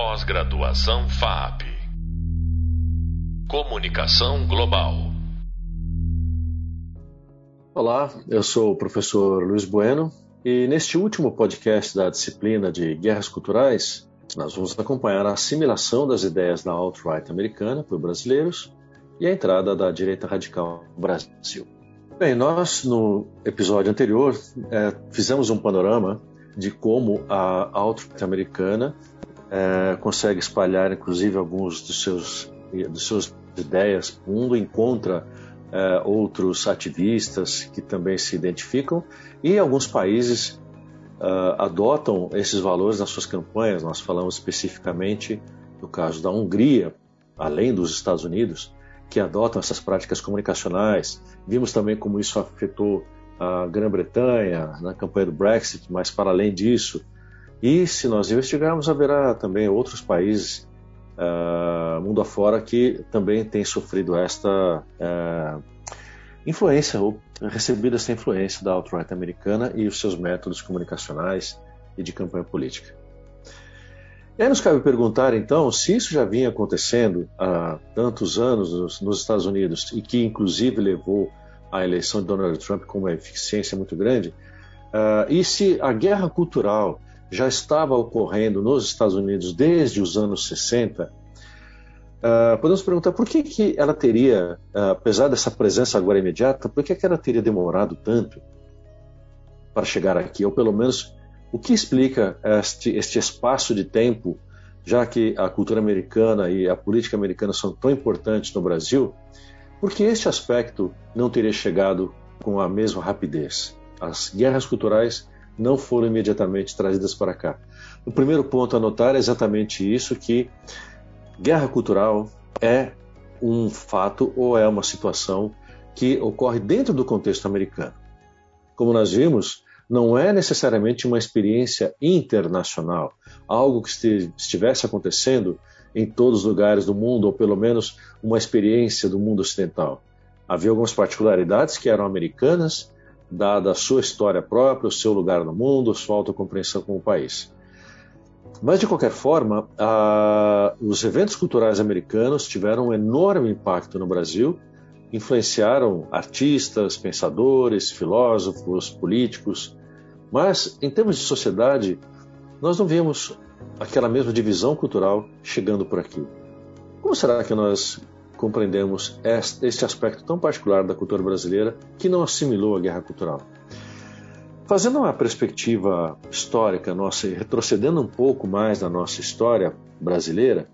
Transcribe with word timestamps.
Pós-graduação 0.00 1.08
FAP. 1.08 1.62
Comunicação 3.50 4.46
Global. 4.46 4.94
Olá, 7.74 8.08
eu 8.28 8.40
sou 8.44 8.70
o 8.70 8.76
professor 8.76 9.42
Luiz 9.42 9.64
Bueno 9.64 10.12
e 10.44 10.68
neste 10.68 10.96
último 10.96 11.32
podcast 11.32 11.96
da 11.96 12.10
disciplina 12.10 12.70
de 12.70 12.94
Guerras 12.94 13.28
Culturais, 13.28 14.08
nós 14.36 14.54
vamos 14.54 14.78
acompanhar 14.78 15.26
a 15.26 15.32
assimilação 15.32 16.06
das 16.06 16.22
ideias 16.22 16.62
da 16.62 16.70
alt-right 16.70 17.28
americana 17.28 17.82
por 17.82 17.98
brasileiros 17.98 18.72
e 19.18 19.26
a 19.26 19.32
entrada 19.32 19.74
da 19.74 19.90
direita 19.90 20.28
radical 20.28 20.84
no 20.94 21.00
Brasil. 21.00 21.66
Bem, 22.16 22.36
nós 22.36 22.84
no 22.84 23.26
episódio 23.44 23.90
anterior 23.90 24.38
é, 24.70 24.94
fizemos 25.10 25.50
um 25.50 25.58
panorama 25.58 26.22
de 26.56 26.70
como 26.70 27.24
a 27.28 27.68
alt-right 27.72 28.22
americana 28.22 28.94
é, 29.50 29.96
consegue 29.96 30.40
espalhar, 30.40 30.92
inclusive, 30.92 31.36
alguns 31.36 31.82
dos 31.82 32.02
seus, 32.02 32.52
dos 32.90 33.06
seus 33.06 33.34
ideias 33.56 34.20
no 34.26 34.32
mundo, 34.34 34.56
encontra 34.56 35.26
é, 35.72 36.02
outros 36.04 36.66
ativistas 36.66 37.64
que 37.64 37.80
também 37.80 38.16
se 38.16 38.36
identificam 38.36 39.02
e 39.42 39.58
alguns 39.58 39.86
países 39.86 40.60
é, 41.20 41.54
adotam 41.58 42.30
esses 42.34 42.60
valores 42.60 43.00
nas 43.00 43.10
suas 43.10 43.26
campanhas. 43.26 43.82
Nós 43.82 44.00
falamos 44.00 44.34
especificamente 44.34 45.42
do 45.80 45.88
caso 45.88 46.22
da 46.22 46.30
Hungria, 46.30 46.94
além 47.36 47.74
dos 47.74 47.90
Estados 47.92 48.24
Unidos, 48.24 48.74
que 49.08 49.20
adotam 49.20 49.60
essas 49.60 49.80
práticas 49.80 50.20
comunicacionais. 50.20 51.22
Vimos 51.46 51.72
também 51.72 51.96
como 51.96 52.20
isso 52.20 52.38
afetou 52.38 53.04
a 53.38 53.66
Grã-Bretanha 53.66 54.78
na 54.80 54.92
campanha 54.92 55.26
do 55.26 55.32
Brexit, 55.32 55.90
mas 55.90 56.10
para 56.10 56.30
além 56.30 56.52
disso, 56.52 57.04
e 57.62 57.86
se 57.86 58.06
nós 58.08 58.30
investigarmos, 58.30 58.88
haverá 58.88 59.34
também 59.34 59.68
outros 59.68 60.00
países 60.00 60.68
uh, 61.18 62.00
mundo 62.00 62.20
afora 62.20 62.60
que 62.60 63.04
também 63.10 63.44
têm 63.44 63.64
sofrido 63.64 64.16
esta 64.16 64.48
uh, 64.78 65.62
influência 66.46 67.00
ou 67.00 67.20
recebido 67.42 67.96
essa 67.96 68.12
influência 68.12 68.64
da 68.64 68.72
alt-right 68.72 69.12
americana 69.12 69.72
e 69.74 69.86
os 69.86 69.98
seus 70.00 70.16
métodos 70.16 70.62
comunicacionais 70.62 71.60
e 71.96 72.02
de 72.02 72.12
campanha 72.12 72.44
política. 72.44 72.94
E 74.38 74.42
aí 74.42 74.48
nos 74.48 74.60
cabe 74.60 74.80
perguntar, 74.80 75.34
então, 75.34 75.70
se 75.72 75.96
isso 75.96 76.12
já 76.12 76.24
vinha 76.24 76.48
acontecendo 76.48 77.28
há 77.36 77.76
tantos 77.92 78.38
anos 78.38 78.72
nos, 78.72 79.00
nos 79.00 79.20
Estados 79.20 79.46
Unidos 79.46 79.90
e 79.92 80.00
que, 80.00 80.24
inclusive, 80.24 80.80
levou 80.80 81.28
à 81.72 81.82
eleição 81.82 82.20
de 82.20 82.28
Donald 82.28 82.56
Trump 82.64 82.84
com 82.84 82.98
uma 82.98 83.12
eficiência 83.12 83.76
muito 83.76 83.96
grande, 83.96 84.28
uh, 84.28 85.28
e 85.28 85.42
se 85.42 85.76
a 85.82 85.92
guerra 85.92 86.30
cultural 86.30 87.00
já 87.30 87.46
estava 87.46 87.94
ocorrendo 87.94 88.62
nos 88.62 88.84
Estados 88.84 89.14
Unidos 89.14 89.52
desde 89.52 90.00
os 90.00 90.16
anos 90.16 90.48
60, 90.48 91.04
uh, 91.04 91.08
ah, 92.22 92.58
podemos 92.60 92.82
perguntar 92.82 93.12
por 93.12 93.26
que, 93.26 93.42
que 93.42 93.74
ela 93.76 93.94
teria, 93.94 94.58
uh, 94.74 94.90
apesar 94.92 95.28
dessa 95.28 95.50
presença 95.50 95.98
agora 95.98 96.18
imediata, 96.18 96.68
por 96.68 96.82
que, 96.82 96.94
que 96.94 97.04
ela 97.04 97.18
teria 97.18 97.42
demorado 97.42 97.94
tanto 97.96 98.40
para 99.74 99.84
chegar 99.84 100.16
aqui? 100.16 100.44
Ou 100.44 100.50
pelo 100.50 100.72
menos 100.72 101.14
o 101.52 101.58
que 101.58 101.72
explica 101.72 102.38
este, 102.42 102.96
este 102.96 103.18
espaço 103.18 103.74
de 103.74 103.84
tempo, 103.84 104.38
já 104.84 105.04
que 105.04 105.34
a 105.36 105.48
cultura 105.48 105.80
americana 105.80 106.50
e 106.50 106.68
a 106.68 106.76
política 106.76 107.16
americana 107.16 107.52
são 107.52 107.72
tão 107.72 107.90
importantes 107.90 108.54
no 108.54 108.62
Brasil, 108.62 109.14
porque 109.80 110.02
este 110.02 110.28
aspecto 110.28 110.92
não 111.14 111.30
teria 111.30 111.52
chegado 111.52 112.14
com 112.42 112.60
a 112.60 112.68
mesma 112.68 113.02
rapidez? 113.02 113.76
As 114.00 114.32
guerras 114.34 114.64
culturais 114.64 115.28
não 115.58 115.76
foram 115.76 116.06
imediatamente 116.06 116.76
trazidas 116.76 117.14
para 117.14 117.34
cá. 117.34 117.58
O 118.06 118.12
primeiro 118.12 118.44
ponto 118.44 118.76
a 118.76 118.80
notar 118.80 119.14
é 119.14 119.18
exatamente 119.18 119.92
isso, 119.92 120.14
que 120.14 120.48
guerra 121.40 121.68
cultural 121.68 122.30
é 122.60 122.92
um 123.42 123.68
fato 123.68 124.32
ou 124.36 124.56
é 124.56 124.66
uma 124.66 124.82
situação 124.82 125.54
que 125.94 126.18
ocorre 126.20 126.60
dentro 126.60 126.94
do 126.94 127.04
contexto 127.04 127.46
americano. 127.46 127.94
Como 128.76 128.92
nós 128.92 129.12
vimos, 129.12 129.64
não 129.88 130.18
é 130.18 130.32
necessariamente 130.32 131.06
uma 131.06 131.18
experiência 131.18 131.94
internacional, 132.00 133.14
algo 133.46 133.82
que 133.82 133.90
estivesse 134.36 134.84
acontecendo 134.86 135.58
em 135.94 136.06
todos 136.06 136.40
os 136.40 136.44
lugares 136.44 136.84
do 136.84 136.94
mundo, 136.94 137.24
ou 137.24 137.32
pelo 137.32 137.56
menos 137.56 137.98
uma 138.22 138.36
experiência 138.36 139.08
do 139.08 139.18
mundo 139.18 139.40
ocidental. 139.40 140.02
Havia 140.46 140.70
algumas 140.70 140.92
particularidades 140.92 141.78
que 141.78 141.88
eram 141.88 142.04
americanas, 142.04 142.92
dada 143.30 143.70
a 143.70 143.74
sua 143.74 144.00
história 144.00 144.42
própria, 144.42 144.88
o 144.88 144.92
seu 144.92 145.12
lugar 145.12 145.44
no 145.44 145.54
mundo, 145.54 145.94
sua 145.94 146.16
autocompreensão 146.16 146.82
como 146.82 147.00
país. 147.00 147.52
Mas, 148.62 148.80
de 148.80 148.86
qualquer 148.86 149.10
forma, 149.10 149.68
a... 149.78 150.74
os 150.80 151.04
eventos 151.04 151.36
culturais 151.36 151.78
americanos 151.78 152.46
tiveram 152.48 152.88
um 152.88 152.94
enorme 152.94 153.50
impacto 153.50 153.98
no 153.98 154.06
Brasil 154.06 154.58
influenciaram 155.12 156.06
artistas, 156.10 156.96
pensadores, 156.96 157.90
filósofos, 157.90 158.90
políticos, 158.90 159.76
mas 160.30 160.78
em 160.82 160.90
termos 160.90 161.16
de 161.16 161.22
sociedade, 161.22 161.98
nós 162.60 162.78
não 162.78 162.86
vimos 162.86 163.38
aquela 163.80 164.08
mesma 164.08 164.32
divisão 164.32 164.76
cultural 164.76 165.26
chegando 165.42 165.84
por 165.86 165.98
aqui. 165.98 166.22
Como 167.00 167.14
será 167.14 167.42
que 167.42 167.54
nós 167.54 168.00
compreendemos 168.38 169.20
este 169.60 169.84
aspecto 169.84 170.24
tão 170.24 170.38
particular 170.38 170.82
da 170.84 170.94
cultura 170.94 171.22
brasileira 171.22 171.76
que 171.98 172.08
não 172.08 172.22
assimilou 172.22 172.74
a 172.74 172.80
guerra 172.80 173.02
cultural? 173.02 173.42
Fazendo 174.66 174.98
uma 174.98 175.12
perspectiva 175.12 176.18
histórica 176.30 176.94
nossa 176.94 177.26
e 177.26 177.34
retrocedendo 177.34 178.00
um 178.00 178.06
pouco 178.06 178.46
mais 178.46 178.80
na 178.80 178.88
nossa 178.88 179.20
história 179.20 179.74
brasileira, 180.00 180.68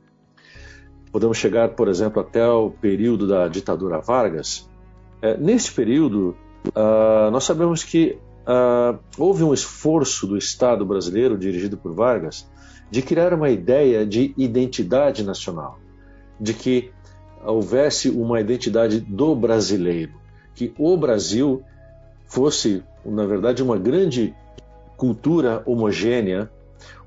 Podemos 1.14 1.38
chegar, 1.38 1.68
por 1.76 1.86
exemplo, 1.86 2.20
até 2.20 2.44
o 2.44 2.70
período 2.70 3.28
da 3.28 3.46
ditadura 3.46 4.00
Vargas. 4.00 4.68
É, 5.22 5.36
neste 5.36 5.72
período, 5.72 6.36
uh, 6.70 7.30
nós 7.30 7.44
sabemos 7.44 7.84
que 7.84 8.18
uh, 8.40 8.98
houve 9.16 9.44
um 9.44 9.54
esforço 9.54 10.26
do 10.26 10.36
Estado 10.36 10.84
brasileiro, 10.84 11.38
dirigido 11.38 11.76
por 11.76 11.94
Vargas, 11.94 12.50
de 12.90 13.00
criar 13.00 13.32
uma 13.32 13.48
ideia 13.48 14.04
de 14.04 14.34
identidade 14.36 15.22
nacional, 15.22 15.78
de 16.40 16.52
que 16.52 16.90
houvesse 17.44 18.10
uma 18.10 18.40
identidade 18.40 19.00
do 19.00 19.34
brasileiro, 19.34 20.12
que 20.54 20.72
o 20.78 20.96
Brasil 20.96 21.62
fosse, 22.26 22.82
na 23.04 23.26
verdade, 23.26 23.62
uma 23.62 23.78
grande 23.78 24.34
cultura 24.96 25.62
homogênea, 25.66 26.50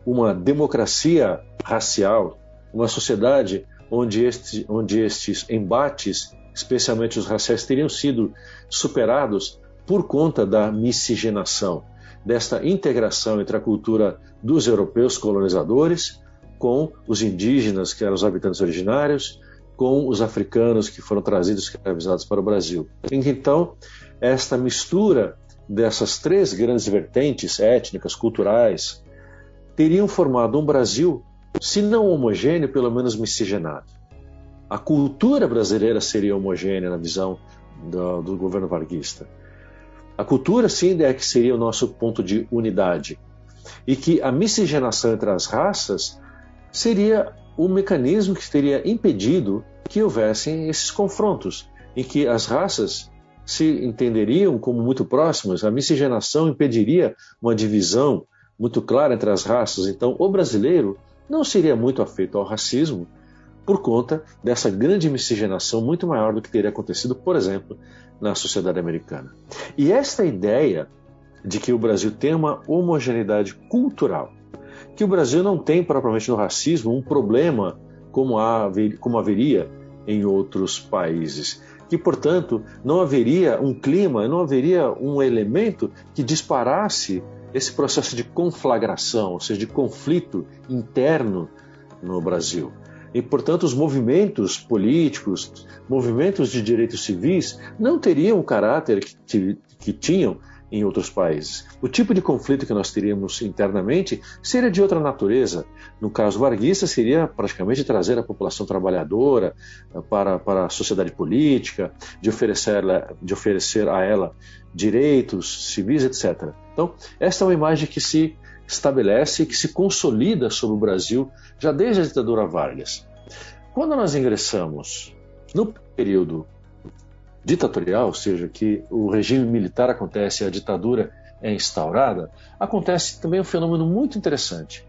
uma 0.06 0.34
democracia 0.34 1.40
racial, 1.64 2.38
uma 2.74 2.88
sociedade 2.88 3.66
onde, 3.90 4.24
este, 4.26 4.66
onde 4.70 5.00
estes 5.00 5.46
embates, 5.50 6.32
especialmente 6.54 7.18
os 7.18 7.26
raciais, 7.26 7.66
teriam 7.66 7.90
sido 7.90 8.34
superados 8.70 9.60
por 9.86 10.06
conta 10.06 10.46
da 10.46 10.72
miscigenação, 10.72 11.84
desta 12.26 12.66
integração 12.66 13.40
entre 13.40 13.56
a 13.56 13.60
cultura 13.60 14.20
dos 14.44 14.68
europeus 14.68 15.18
colonizadores 15.18 16.22
com 16.60 16.92
os 17.08 17.22
indígenas, 17.22 17.94
que 17.94 18.04
eram 18.04 18.16
os 18.16 18.24
habitantes 18.24 18.60
originários, 18.60 19.40
com 19.78 20.10
os 20.10 20.22
africanos 20.22 20.90
que 20.90 21.02
foram 21.02 21.22
trazidos 21.22 21.66
escravizados 21.66 22.26
para 22.26 22.40
o 22.40 22.44
Brasil. 22.44 22.90
Então, 23.12 23.76
esta 24.20 24.58
mistura 24.58 25.38
dessas 25.70 26.18
três 26.18 26.52
grandes 26.54 26.88
vertentes 26.88 27.60
étnicas, 27.60 28.16
culturais, 28.16 29.04
teriam 29.76 30.08
formado 30.08 30.60
um 30.60 30.66
Brasil 30.66 31.24
se 31.62 31.82
não 31.82 32.08
homogêneo, 32.08 32.70
pelo 32.70 32.90
menos 32.90 33.16
miscigenado. 33.16 33.86
A 34.68 34.80
cultura 34.80 35.48
brasileira 35.48 36.02
seria 36.02 36.36
homogênea 36.36 36.90
na 36.90 36.98
visão 36.98 37.40
do, 37.84 38.22
do 38.22 38.36
governo 38.36 38.68
varguista. 38.68 39.28
A 40.18 40.24
cultura, 40.24 40.68
sim, 40.68 41.02
é 41.04 41.14
que 41.14 41.24
seria 41.24 41.54
o 41.54 41.58
nosso 41.58 41.90
ponto 41.90 42.24
de 42.24 42.48
unidade. 42.52 43.20
E 43.86 43.96
que 43.96 44.22
a 44.22 44.32
miscigenação 44.32 45.14
entre 45.14 45.30
as 45.30 45.46
raças 45.46 46.20
seria 46.72 47.34
o 47.58 47.68
mecanismo 47.68 48.36
que 48.36 48.50
teria 48.50 48.88
impedido 48.88 49.66
que 49.90 50.04
houvessem 50.04 50.70
esses 50.70 50.92
confrontos, 50.92 51.70
em 51.96 52.04
que 52.04 52.28
as 52.28 52.46
raças 52.46 53.10
se 53.46 53.84
entenderiam 53.84 54.60
como 54.60 54.82
muito 54.82 55.04
próximas, 55.04 55.64
a 55.64 55.72
miscigenação 55.72 56.50
impediria 56.50 57.16
uma 57.42 57.56
divisão 57.56 58.26
muito 58.60 58.82
clara 58.82 59.14
entre 59.14 59.30
as 59.30 59.44
raças. 59.44 59.88
Então, 59.88 60.16
o 60.20 60.30
brasileiro 60.30 60.98
não 61.30 61.44
seria 61.44 61.76
muito 61.76 62.02
afeito 62.02 62.38
ao 62.38 62.44
racismo 62.44 63.08
por 63.66 63.82
conta 63.82 64.24
dessa 64.44 64.70
grande 64.70 65.10
miscigenação 65.10 65.82
muito 65.82 66.06
maior 66.08 66.34
do 66.34 66.42
que 66.42 66.50
teria 66.50 66.70
acontecido, 66.70 67.16
por 67.16 67.36
exemplo, 67.36 67.78
na 68.20 68.36
sociedade 68.36 68.80
americana. 68.80 69.34
E 69.78 69.92
esta 69.92 70.26
ideia 70.26 70.88
de 71.44 71.60
que 71.60 71.72
o 71.72 71.80
Brasil 71.80 72.12
tem 72.12 72.34
uma 72.34 72.62
homogeneidade 72.68 73.54
cultural, 73.70 74.32
que 74.98 75.04
o 75.04 75.08
Brasil 75.08 75.44
não 75.44 75.60
tem 75.60 75.84
propriamente 75.84 76.28
no 76.30 76.36
racismo 76.36 76.92
um 76.92 77.04
problema 77.04 77.80
como, 78.12 78.40
há, 78.40 78.70
como 79.00 79.20
haveria 79.20 79.70
em 80.08 80.26
outros 80.26 80.80
países, 80.80 81.62
que 81.88 81.98
portanto 82.00 82.64
não 82.84 83.00
haveria 83.00 83.62
um 83.62 83.76
clima, 83.76 84.28
não 84.28 84.40
haveria 84.40 84.92
um 84.92 85.22
elemento 85.22 85.92
que 86.16 86.24
disparasse 86.24 87.24
esse 87.54 87.72
processo 87.72 88.16
de 88.16 88.24
conflagração, 88.24 89.34
ou 89.34 89.40
seja, 89.40 89.60
de 89.60 89.68
conflito 89.68 90.48
interno 90.68 91.48
no 92.02 92.20
Brasil. 92.20 92.72
E, 93.14 93.22
portanto, 93.22 93.64
os 93.64 93.74
movimentos 93.74 94.58
políticos, 94.58 95.66
movimentos 95.88 96.50
de 96.50 96.62
direitos 96.62 97.04
civis, 97.06 97.60
não 97.80 98.00
teriam 98.00 98.40
o 98.40 98.44
caráter 98.44 99.00
que, 99.26 99.58
que 99.80 99.94
tinham 99.94 100.38
em 100.72 100.84
outros 100.84 101.10
países. 101.10 101.66
O 101.82 101.88
tipo 101.88 102.14
de 102.14 102.22
conflito 102.22 102.66
que 102.66 102.74
nós 102.74 102.92
teríamos 102.92 103.42
internamente 103.42 104.22
seria 104.44 104.70
de 104.70 104.82
outra 104.82 105.00
natureza. 105.00 105.66
No 106.00 106.10
caso 106.10 106.40
varguista, 106.40 106.86
seria 106.86 107.28
praticamente 107.28 107.84
trazer 107.84 108.18
a 108.18 108.24
população 108.24 108.66
trabalhadora 108.66 109.56
eh, 109.94 110.02
para, 110.10 110.38
para 110.40 110.66
a 110.66 110.70
sociedade 110.70 111.12
política, 111.12 111.94
de 112.22 112.30
oferecer, 112.30 112.84
de 113.22 113.34
oferecer 113.34 113.88
a 113.88 114.04
ela 114.04 114.36
direitos 114.74 115.74
civis, 115.74 116.04
etc. 116.04 116.54
Então, 116.74 116.94
esta 117.20 117.44
é 117.44 117.48
uma 117.48 117.54
imagem 117.54 117.88
que 117.88 118.02
se 118.02 118.36
estabelece 118.68 119.44
e 119.44 119.46
que 119.46 119.56
se 119.56 119.70
consolida 119.70 120.50
sobre 120.50 120.76
o 120.76 120.80
Brasil 120.80 121.32
já 121.58 121.72
desde 121.72 122.02
a 122.02 122.06
ditadura 122.06 122.46
Vargas. 122.46 123.08
Quando 123.74 123.96
nós 123.96 124.14
ingressamos 124.16 125.16
no 125.56 125.74
período 125.96 126.46
ditatorial, 127.48 128.08
ou 128.08 128.14
seja, 128.14 128.50
que 128.50 128.84
o 128.92 129.10
regime 129.10 129.46
militar 129.46 129.90
acontece 129.90 130.44
e 130.44 130.48
a 130.48 130.50
ditadura 130.50 131.12
é 131.42 131.54
instaurada, 131.54 132.30
acontece 132.60 133.22
também 133.22 133.40
um 133.40 133.46
fenômeno 133.46 133.86
muito 133.86 134.18
interessante. 134.18 134.86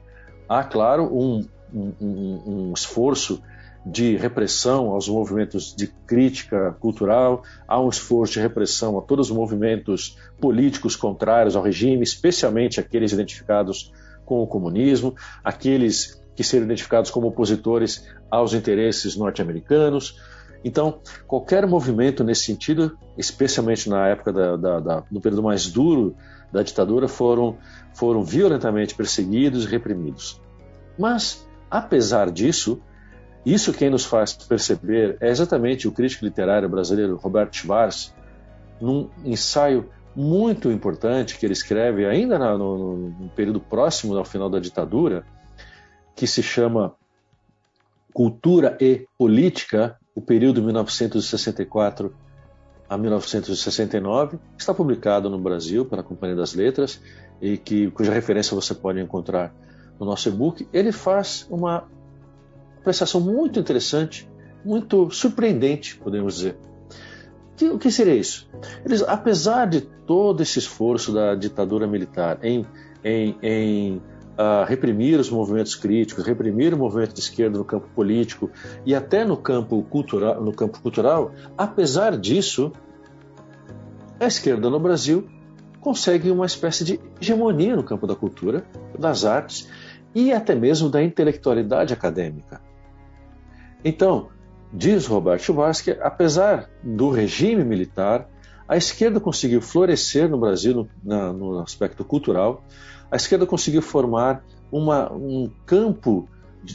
Há, 0.49 0.64
claro, 0.64 1.05
um, 1.05 1.46
um, 1.72 1.93
um, 2.00 2.43
um 2.46 2.72
esforço 2.72 3.40
de 3.87 4.16
repressão 4.16 4.90
aos 4.90 5.08
movimentos 5.08 5.72
de 5.72 5.87
crítica 5.87 6.76
cultural, 6.81 7.44
há 7.66 7.81
um 7.81 7.88
esforço 7.88 8.32
de 8.32 8.40
repressão 8.40 8.99
a 8.99 9.02
todos 9.02 9.31
os 9.31 9.37
movimentos 9.37 10.19
políticos 10.40 10.96
contrários 10.96 11.55
ao 11.55 11.62
regime, 11.62 12.02
especialmente 12.02 12.81
aqueles 12.81 13.12
identificados 13.12 13.93
com 14.26 14.43
o 14.43 14.49
comunismo, 14.49 15.14
aqueles 15.44 16.20
que 16.34 16.43
seriam 16.43 16.66
identificados 16.66 17.08
como 17.08 17.28
opositores 17.28 18.05
aos 18.28 18.52
interesses 18.52 19.16
norte-americanos. 19.16 20.20
Então, 20.64 21.00
qualquer 21.26 21.66
movimento 21.66 22.25
nesse 22.25 22.44
sentido, 22.44 22.99
especialmente 23.16 23.88
na 23.88 24.08
época 24.08 24.32
da, 24.32 24.56
da, 24.56 24.81
da, 24.81 25.02
no 25.10 25.20
período 25.20 25.43
mais 25.43 25.69
duro 25.69 26.16
da 26.52 26.62
ditadura, 26.62 27.06
foram, 27.06 27.56
foram 27.94 28.25
violentamente 28.25 28.94
perseguidos 28.94 29.64
e 29.64 29.69
reprimidos. 29.69 30.40
Mas, 30.99 31.46
apesar 31.70 32.31
disso, 32.31 32.81
isso 33.46 33.72
quem 33.72 33.88
nos 33.88 34.05
faz 34.05 34.32
perceber 34.32 35.16
é 35.20 35.28
exatamente 35.28 35.87
o 35.87 35.93
crítico 35.93 36.25
literário 36.25 36.69
brasileiro 36.69 37.16
Roberto 37.16 37.56
Schwarz, 37.56 38.14
num 38.81 39.08
ensaio 39.25 39.88
muito 40.14 40.70
importante 40.70 41.38
que 41.38 41.46
ele 41.46 41.52
escreve 41.52 42.05
ainda 42.05 42.38
no, 42.38 42.96
no, 42.96 43.28
período 43.31 43.60
próximo 43.60 44.16
ao 44.16 44.25
final 44.25 44.50
da 44.50 44.58
ditadura, 44.58 45.25
que 46.16 46.26
se 46.26 46.43
chama 46.43 46.94
Cultura 48.12 48.76
e 48.81 49.06
Política, 49.16 49.97
o 50.19 50.20
período 50.20 50.61
1964 50.61 52.12
a 52.88 52.99
1969, 52.99 54.37
está 54.59 54.75
publicado 54.75 55.31
no 55.31 55.38
Brasil 55.38 55.85
pela 55.85 56.03
Companhia 56.03 56.35
das 56.35 56.55
Letras 56.55 57.00
e 57.41 57.56
que 57.56 57.88
cuja 57.93 58.12
referência 58.12 58.53
você 58.53 58.75
pode 58.75 58.99
encontrar 58.99 59.55
no 59.97 60.05
nosso 60.05 60.29
e-book. 60.29 60.67
Ele 60.73 60.91
faz 60.91 61.47
uma 61.49 61.85
apreciação 62.81 63.20
muito 63.20 63.61
interessante, 63.61 64.29
muito 64.65 65.09
surpreendente, 65.12 65.97
podemos 65.99 66.35
dizer. 66.35 66.56
Que, 67.56 67.69
o 67.69 67.79
que 67.79 67.88
seria 67.88 68.17
isso? 68.17 68.50
Eles, 68.85 69.03
apesar 69.03 69.67
de 69.67 69.82
todo 69.82 70.43
esse 70.43 70.59
esforço 70.59 71.12
da 71.12 71.37
ditadura 71.37 71.87
militar 71.87 72.41
em, 72.43 72.67
em, 73.05 73.37
em 73.41 74.03
uh, 74.38 74.64
reprimir 74.64 75.19
os 75.19 75.29
movimentos 75.29 75.75
críticos, 75.75 76.25
reprimir 76.25 76.73
o 76.73 76.79
movimento 76.79 77.12
de 77.12 77.20
esquerda 77.20 77.58
no 77.58 77.64
campo 77.64 77.88
político 77.94 78.50
e 78.87 78.94
até 78.94 79.25
no 79.25 79.37
campo 79.37 79.82
cultural, 79.82 80.43
no 80.43 80.52
campo 80.52 80.81
cultural 80.81 81.32
apesar 81.56 82.17
disso, 82.17 82.73
a 84.20 84.26
esquerda 84.26 84.70
no 84.70 84.79
Brasil 84.79 85.29
consegue 85.81 86.31
uma 86.31 86.46
espécie 86.46 86.85
de 86.85 87.00
hegemonia 87.20 87.75
no 87.75 87.82
campo 87.82 88.06
da 88.06 88.14
cultura, 88.14 88.64
das 88.99 89.25
artes 89.25 89.69
e 90.14 90.32
até 90.32 90.55
mesmo 90.55 90.88
da 90.88 91.02
intelectualidade 91.02 91.93
acadêmica. 91.93 92.61
Então, 93.84 94.29
diz 94.73 95.06
Robert 95.06 95.38
Schwarzschild 95.38 95.99
que, 95.99 96.05
apesar 96.05 96.69
do 96.82 97.11
regime 97.11 97.64
militar, 97.64 98.29
a 98.67 98.76
esquerda 98.76 99.20
conseguiu 99.20 99.62
florescer 99.62 100.29
no 100.29 100.38
Brasil 100.38 100.75
no, 100.75 100.91
na, 101.02 101.32
no 101.32 101.58
aspecto 101.61 102.05
cultural, 102.05 102.64
a 103.10 103.16
esquerda 103.16 103.46
conseguiu 103.46 103.82
formar 103.82 104.44
uma, 104.70 105.12
um 105.12 105.50
campo 105.64 106.28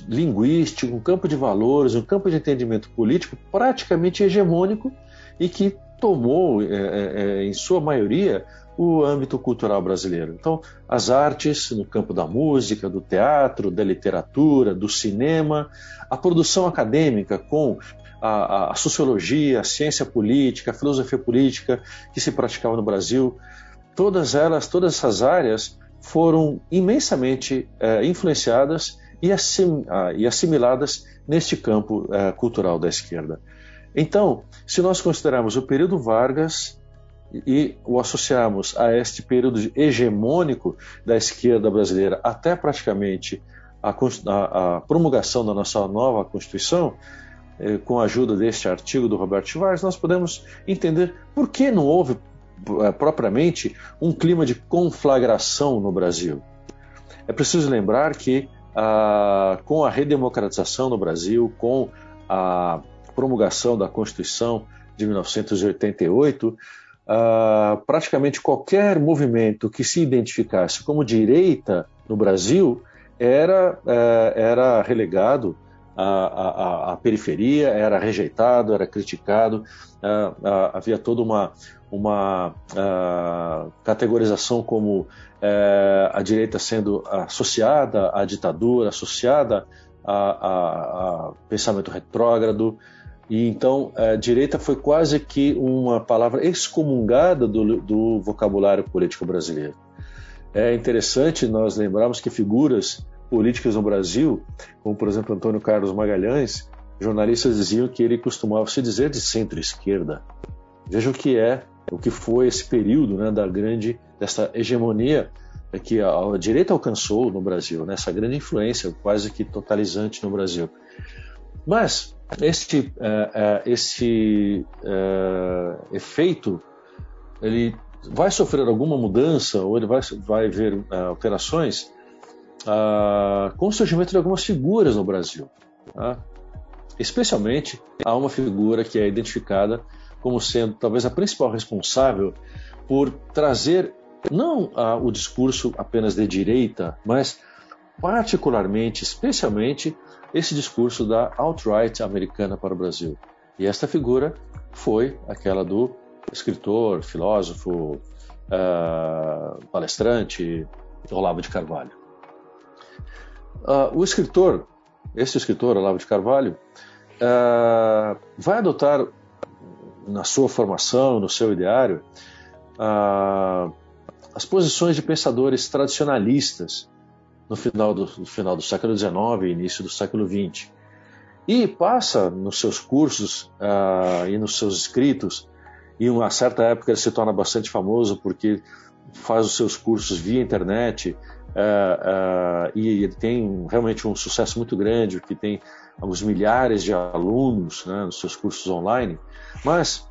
linguístico, 0.08 0.96
um 0.96 1.00
campo 1.00 1.28
de 1.28 1.36
valores, 1.36 1.96
um 1.96 2.02
campo 2.02 2.30
de 2.30 2.38
entendimento 2.38 2.90
político 2.90 3.38
praticamente 3.52 4.24
hegemônico 4.24 4.92
e 5.40 5.48
que 5.48 5.76
tomou, 6.00 6.62
é, 6.62 6.66
é, 6.66 7.14
é 7.16 7.44
em 7.44 7.54
sua 7.54 7.80
maioria, 7.80 8.46
o 8.78 9.04
âmbito 9.04 9.38
cultural 9.38 9.82
brasileiro. 9.82 10.36
Então, 10.38 10.62
as 10.90 11.10
artes 11.10 11.70
no 11.72 11.86
campo 11.86 12.14
da 12.14 12.26
música, 12.26 12.90
do 12.90 13.02
teatro, 13.02 13.70
da 13.70 13.84
literatura, 13.84 14.74
do 14.74 14.90
cinema, 14.90 15.70
a 16.10 16.18
produção 16.18 16.66
acadêmica 16.66 17.38
com 17.38 17.78
a, 18.22 18.72
a, 18.72 18.76
sociologia, 18.76 19.60
a 19.60 19.64
ciência 19.64 20.06
política, 20.06 20.72
a 20.72 20.74
filosofia 20.74 21.20
política 21.20 21.82
que 22.14 22.20
se 22.20 22.32
praticava 22.32 22.76
no 22.76 22.82
Brasil, 22.82 23.38
todas 23.96 24.34
elas, 24.34 24.68
todas 24.68 24.96
essas 24.96 25.22
áreas 25.22 25.78
foram 26.04 26.60
imensamente 26.70 27.68
é, 27.80 28.06
influenciadas 28.06 29.00
e, 29.22 29.32
assim, 29.32 29.86
e, 30.18 30.28
assimiladas 30.28 31.06
neste 31.26 31.56
campo 31.56 32.10
é, 32.12 32.34
cultural 32.34 32.78
da 32.78 32.90
esquerda. 32.90 33.40
Então, 33.96 34.44
se 34.68 34.82
nós 34.82 35.00
considerarmos 35.00 35.56
o 35.56 35.62
período 35.62 35.98
Vargas 35.98 36.78
e 37.48 37.78
o 37.86 38.02
associarmos 38.02 38.78
a 38.78 38.96
este 38.96 39.24
período 39.24 39.72
hegemônico 39.74 40.76
da 41.06 41.16
esquerda 41.16 41.72
brasileira 41.72 42.20
até 42.22 42.54
praticamente 42.54 43.42
a, 43.82 43.90
a, 43.92 44.78
a 44.78 44.82
promulgação 44.82 45.46
da 45.46 45.54
nossa 45.54 45.88
nova 45.88 46.26
Constituição, 46.26 46.96
eh, 47.60 47.78
com 47.78 48.00
a 48.00 48.04
ajuda 48.04 48.36
deste 48.36 48.68
artigo 48.68 49.08
do 49.08 49.16
Roberto 49.16 49.48
Schwarz, 49.48 49.82
nós 49.82 49.96
podemos 49.96 50.46
entender 50.68 51.16
por 51.34 51.48
que 51.48 51.72
não 51.72 51.86
houve 51.86 52.18
propriamente 52.98 53.76
um 54.02 54.12
clima 54.12 54.46
de 54.46 54.56
conflagração 54.56 55.80
no 55.80 55.92
Brasil. 55.92 56.42
É 57.28 57.34
preciso 57.34 57.70
lembrar 57.70 58.16
que 58.16 58.50
ah, 58.76 59.60
com 59.66 59.84
a 59.84 59.90
redemocratização 59.90 60.90
no 60.90 60.98
Brasil, 60.98 61.54
com 61.58 61.90
a 62.28 62.82
promulgação 63.16 63.78
da 63.78 63.88
Constituição 63.88 64.66
de 64.98 65.06
1988, 65.06 66.48
uh, 66.48 66.58
praticamente 67.86 68.42
qualquer 68.42 69.00
movimento 69.00 69.70
que 69.70 69.84
se 69.84 70.02
identificasse 70.02 70.84
como 70.84 71.04
direita 71.04 71.88
no 72.08 72.16
Brasil 72.16 72.82
era, 73.20 73.80
uh, 73.86 74.40
era 74.40 74.82
relegado 74.82 75.56
à, 75.96 76.98
periferia, 77.04 77.70
era 77.70 78.00
rejeitado, 78.00 78.74
era 78.74 78.88
criticado, 78.88 79.64
uh, 80.02 80.48
havia 80.74 80.98
toda 80.98 81.22
uma, 81.22 81.52
uma 81.94 82.56
categorização 83.84 84.64
como 84.64 85.08
eh, 85.40 86.10
a 86.12 86.24
direita 86.24 86.58
sendo 86.58 87.04
associada 87.08 88.10
à 88.12 88.26
ditadura, 88.26 88.90
associada 88.90 89.68
a, 90.04 91.34
pensamento 91.48 91.92
retrógrado, 91.92 92.80
e 93.30 93.48
então 93.48 93.92
a 93.96 94.16
direita 94.16 94.58
foi 94.58 94.76
quase 94.76 95.20
que 95.20 95.54
uma 95.54 96.00
palavra 96.00 96.44
excomungada 96.44 97.48
do, 97.48 97.80
do 97.80 98.20
vocabulário 98.22 98.84
político 98.84 99.24
brasileiro. 99.24 99.76
É 100.52 100.74
interessante 100.74 101.48
nós 101.48 101.78
lembrarmos 101.78 102.20
que 102.20 102.32
figuras 102.32 103.06
políticas 103.30 103.76
no 103.76 103.84
Brasil, 103.84 104.42
como 104.82 104.96
por 104.96 105.08
exemplo 105.08 105.36
Antônio 105.36 105.62
Carlos 105.62 105.94
Magalhães, 105.94 106.68
jornalistas 107.00 107.56
diziam 107.58 107.88
que 107.88 108.02
ele 108.02 108.18
costumava 108.18 108.66
se 108.66 108.82
dizer 108.82 109.12
de 109.12 109.22
centro-esquerda. 109.22 110.24
Veja 110.90 111.12
o 111.12 111.14
que 111.14 111.38
é, 111.38 111.64
o 111.92 111.98
que 111.98 112.10
foi 112.10 112.48
esse 112.48 112.66
período 112.66 113.18
né, 113.18 113.32
da 113.32 113.48
grande, 113.48 114.00
dessa 114.20 114.50
hegemonia 114.54 115.32
que 115.84 116.00
a, 116.02 116.10
a 116.10 116.38
direita 116.38 116.74
alcançou 116.74 117.32
no 117.32 117.42
Brasil, 117.42 117.86
né, 117.86 117.96
essa 117.96 118.12
grande 118.12 118.38
influência 118.38 118.96
quase 119.02 119.32
que 119.32 119.44
totalizante 119.44 120.24
no 120.24 120.30
Brasil. 120.30 120.70
Mas 121.66 122.16
este, 122.42 122.80
uh, 122.80 122.82
uh, 122.84 123.62
esse 123.66 124.66
uh, 124.84 125.96
efeito 125.96 126.62
ele 127.42 127.76
vai 128.10 128.30
sofrer 128.32 128.68
alguma 128.68 128.98
mudança 128.98 129.62
ou 129.62 129.78
ele 129.78 129.86
vai, 129.86 130.02
vai 130.26 130.50
ver 130.50 130.84
alterações 130.92 131.92
com 133.58 133.68
o 133.68 133.72
surgimento 133.72 134.12
de 134.12 134.18
algumas 134.18 134.44
figuras 134.44 134.96
no 134.96 135.04
Brasil. 135.04 135.50
Tá? 135.94 136.18
Especialmente 136.98 137.82
há 138.06 138.16
uma 138.16 138.30
figura 138.30 138.84
que 138.84 139.00
é 139.00 139.08
identificada 139.08 139.82
como 140.24 140.40
sendo 140.40 140.74
talvez 140.76 141.06
a 141.06 141.12
principal 141.12 141.52
responsável 141.52 142.34
por 142.88 143.12
trazer 143.34 143.94
não 144.32 144.72
o 145.04 145.12
discurso 145.12 145.74
apenas 145.78 146.16
de 146.16 146.26
direita, 146.26 146.98
mas 147.06 147.42
particularmente, 148.02 149.04
especialmente, 149.04 149.96
esse 150.34 150.56
discurso 150.56 151.06
da 151.06 151.34
alt-right 151.38 152.02
americana 152.02 152.56
para 152.56 152.74
o 152.74 152.78
Brasil. 152.78 153.18
E 153.60 153.68
esta 153.68 153.86
figura 153.86 154.34
foi 154.72 155.20
aquela 155.28 155.64
do 155.64 155.92
escritor, 156.32 157.04
filósofo, 157.04 158.00
uh, 158.48 159.66
palestrante 159.68 160.66
Olavo 161.12 161.42
de 161.42 161.50
Carvalho. 161.50 161.92
Uh, 163.62 163.98
o 163.98 164.04
escritor, 164.04 164.68
esse 165.16 165.38
escritor, 165.38 165.78
Olavo 165.78 165.98
de 165.98 166.08
Carvalho, 166.08 166.58
uh, 167.16 168.18
vai 168.38 168.58
adotar 168.58 169.06
na 170.08 170.24
sua 170.24 170.50
formação, 170.50 171.20
no 171.20 171.30
seu 171.30 171.54
ideário, 171.54 172.02
as 174.36 174.46
posições 174.46 174.96
de 174.96 175.02
pensadores 175.02 175.68
tradicionalistas 175.70 176.90
no 177.50 177.56
final 177.56 177.94
do, 177.94 178.10
no 178.18 178.26
final 178.26 178.56
do 178.56 178.62
século 178.62 178.98
XIX 178.98 179.14
e 179.44 179.48
início 179.48 179.84
do 179.84 179.90
século 179.90 180.28
XX. 180.28 180.72
E 181.48 181.68
passa 181.68 182.30
nos 182.30 182.60
seus 182.60 182.80
cursos 182.80 183.52
uh, 183.60 184.28
e 184.28 184.38
nos 184.38 184.58
seus 184.58 184.78
escritos, 184.78 185.48
e 186.00 186.10
uma 186.10 186.30
certa 186.30 186.64
época 186.64 186.92
ele 186.92 187.00
se 187.00 187.12
torna 187.12 187.34
bastante 187.34 187.70
famoso 187.70 188.18
porque 188.18 188.62
faz 189.12 189.46
os 189.46 189.56
seus 189.56 189.78
cursos 189.78 190.18
via 190.18 190.42
internet 190.42 191.16
e 192.74 192.88
ele 192.88 193.14
tem 193.14 193.68
realmente 193.70 194.08
um 194.08 194.16
sucesso 194.16 194.58
muito 194.58 194.76
grande, 194.76 195.22
que 195.22 195.36
tem 195.36 195.62
alguns 196.02 196.22
milhares 196.22 196.84
de 196.84 196.94
alunos 196.94 197.86
né, 197.86 198.06
nos 198.06 198.20
seus 198.20 198.36
cursos 198.36 198.68
online, 198.68 199.18
mas 199.64 200.08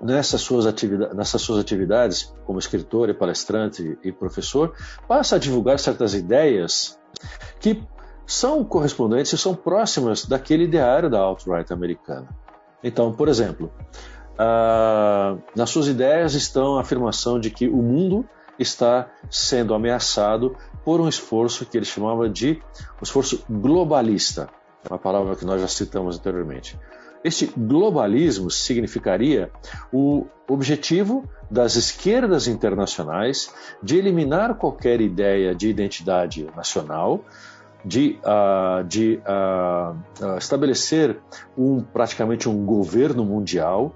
nessas 0.00 0.40
suas, 0.40 0.66
atividades, 0.66 1.16
nessas 1.16 1.42
suas 1.42 1.58
atividades 1.58 2.32
como 2.44 2.58
escritor 2.58 3.08
e 3.08 3.14
palestrante 3.14 3.98
e 4.02 4.12
professor, 4.12 4.74
passa 5.06 5.36
a 5.36 5.38
divulgar 5.38 5.78
certas 5.78 6.14
ideias 6.14 6.98
que 7.60 7.82
são 8.26 8.62
correspondentes 8.64 9.32
e 9.32 9.38
são 9.38 9.54
próximas 9.54 10.24
daquele 10.24 10.64
ideário 10.64 11.10
da 11.10 11.18
alt-right 11.18 11.72
americana. 11.72 12.28
Então, 12.82 13.12
por 13.12 13.28
exemplo, 13.28 13.72
uh, 14.34 15.40
nas 15.56 15.70
suas 15.70 15.88
ideias 15.88 16.34
estão 16.34 16.76
a 16.76 16.82
afirmação 16.82 17.40
de 17.40 17.50
que 17.50 17.66
o 17.68 17.76
mundo 17.76 18.24
está 18.58 19.08
sendo 19.30 19.74
ameaçado 19.74 20.56
por 20.84 21.00
um 21.00 21.08
esforço 21.08 21.64
que 21.64 21.76
ele 21.76 21.84
chamava 21.84 22.28
de 22.28 22.62
um 23.00 23.02
esforço 23.02 23.44
globalista, 23.48 24.48
uma 24.88 24.98
palavra 24.98 25.36
que 25.36 25.44
nós 25.44 25.60
já 25.60 25.68
citamos 25.68 26.18
anteriormente. 26.18 26.78
Este 27.22 27.46
globalismo 27.56 28.50
significaria 28.50 29.50
o 29.92 30.26
objetivo 30.48 31.24
das 31.50 31.74
esquerdas 31.74 32.46
internacionais 32.46 33.52
de 33.82 33.96
eliminar 33.96 34.54
qualquer 34.54 35.00
ideia 35.00 35.54
de 35.54 35.68
identidade 35.68 36.48
nacional, 36.56 37.24
de, 37.84 38.18
uh, 38.24 38.84
de 38.84 39.20
uh, 39.26 39.96
uh, 40.24 40.38
estabelecer 40.38 41.18
um, 41.56 41.80
praticamente 41.80 42.48
um 42.48 42.64
governo 42.64 43.24
mundial, 43.24 43.94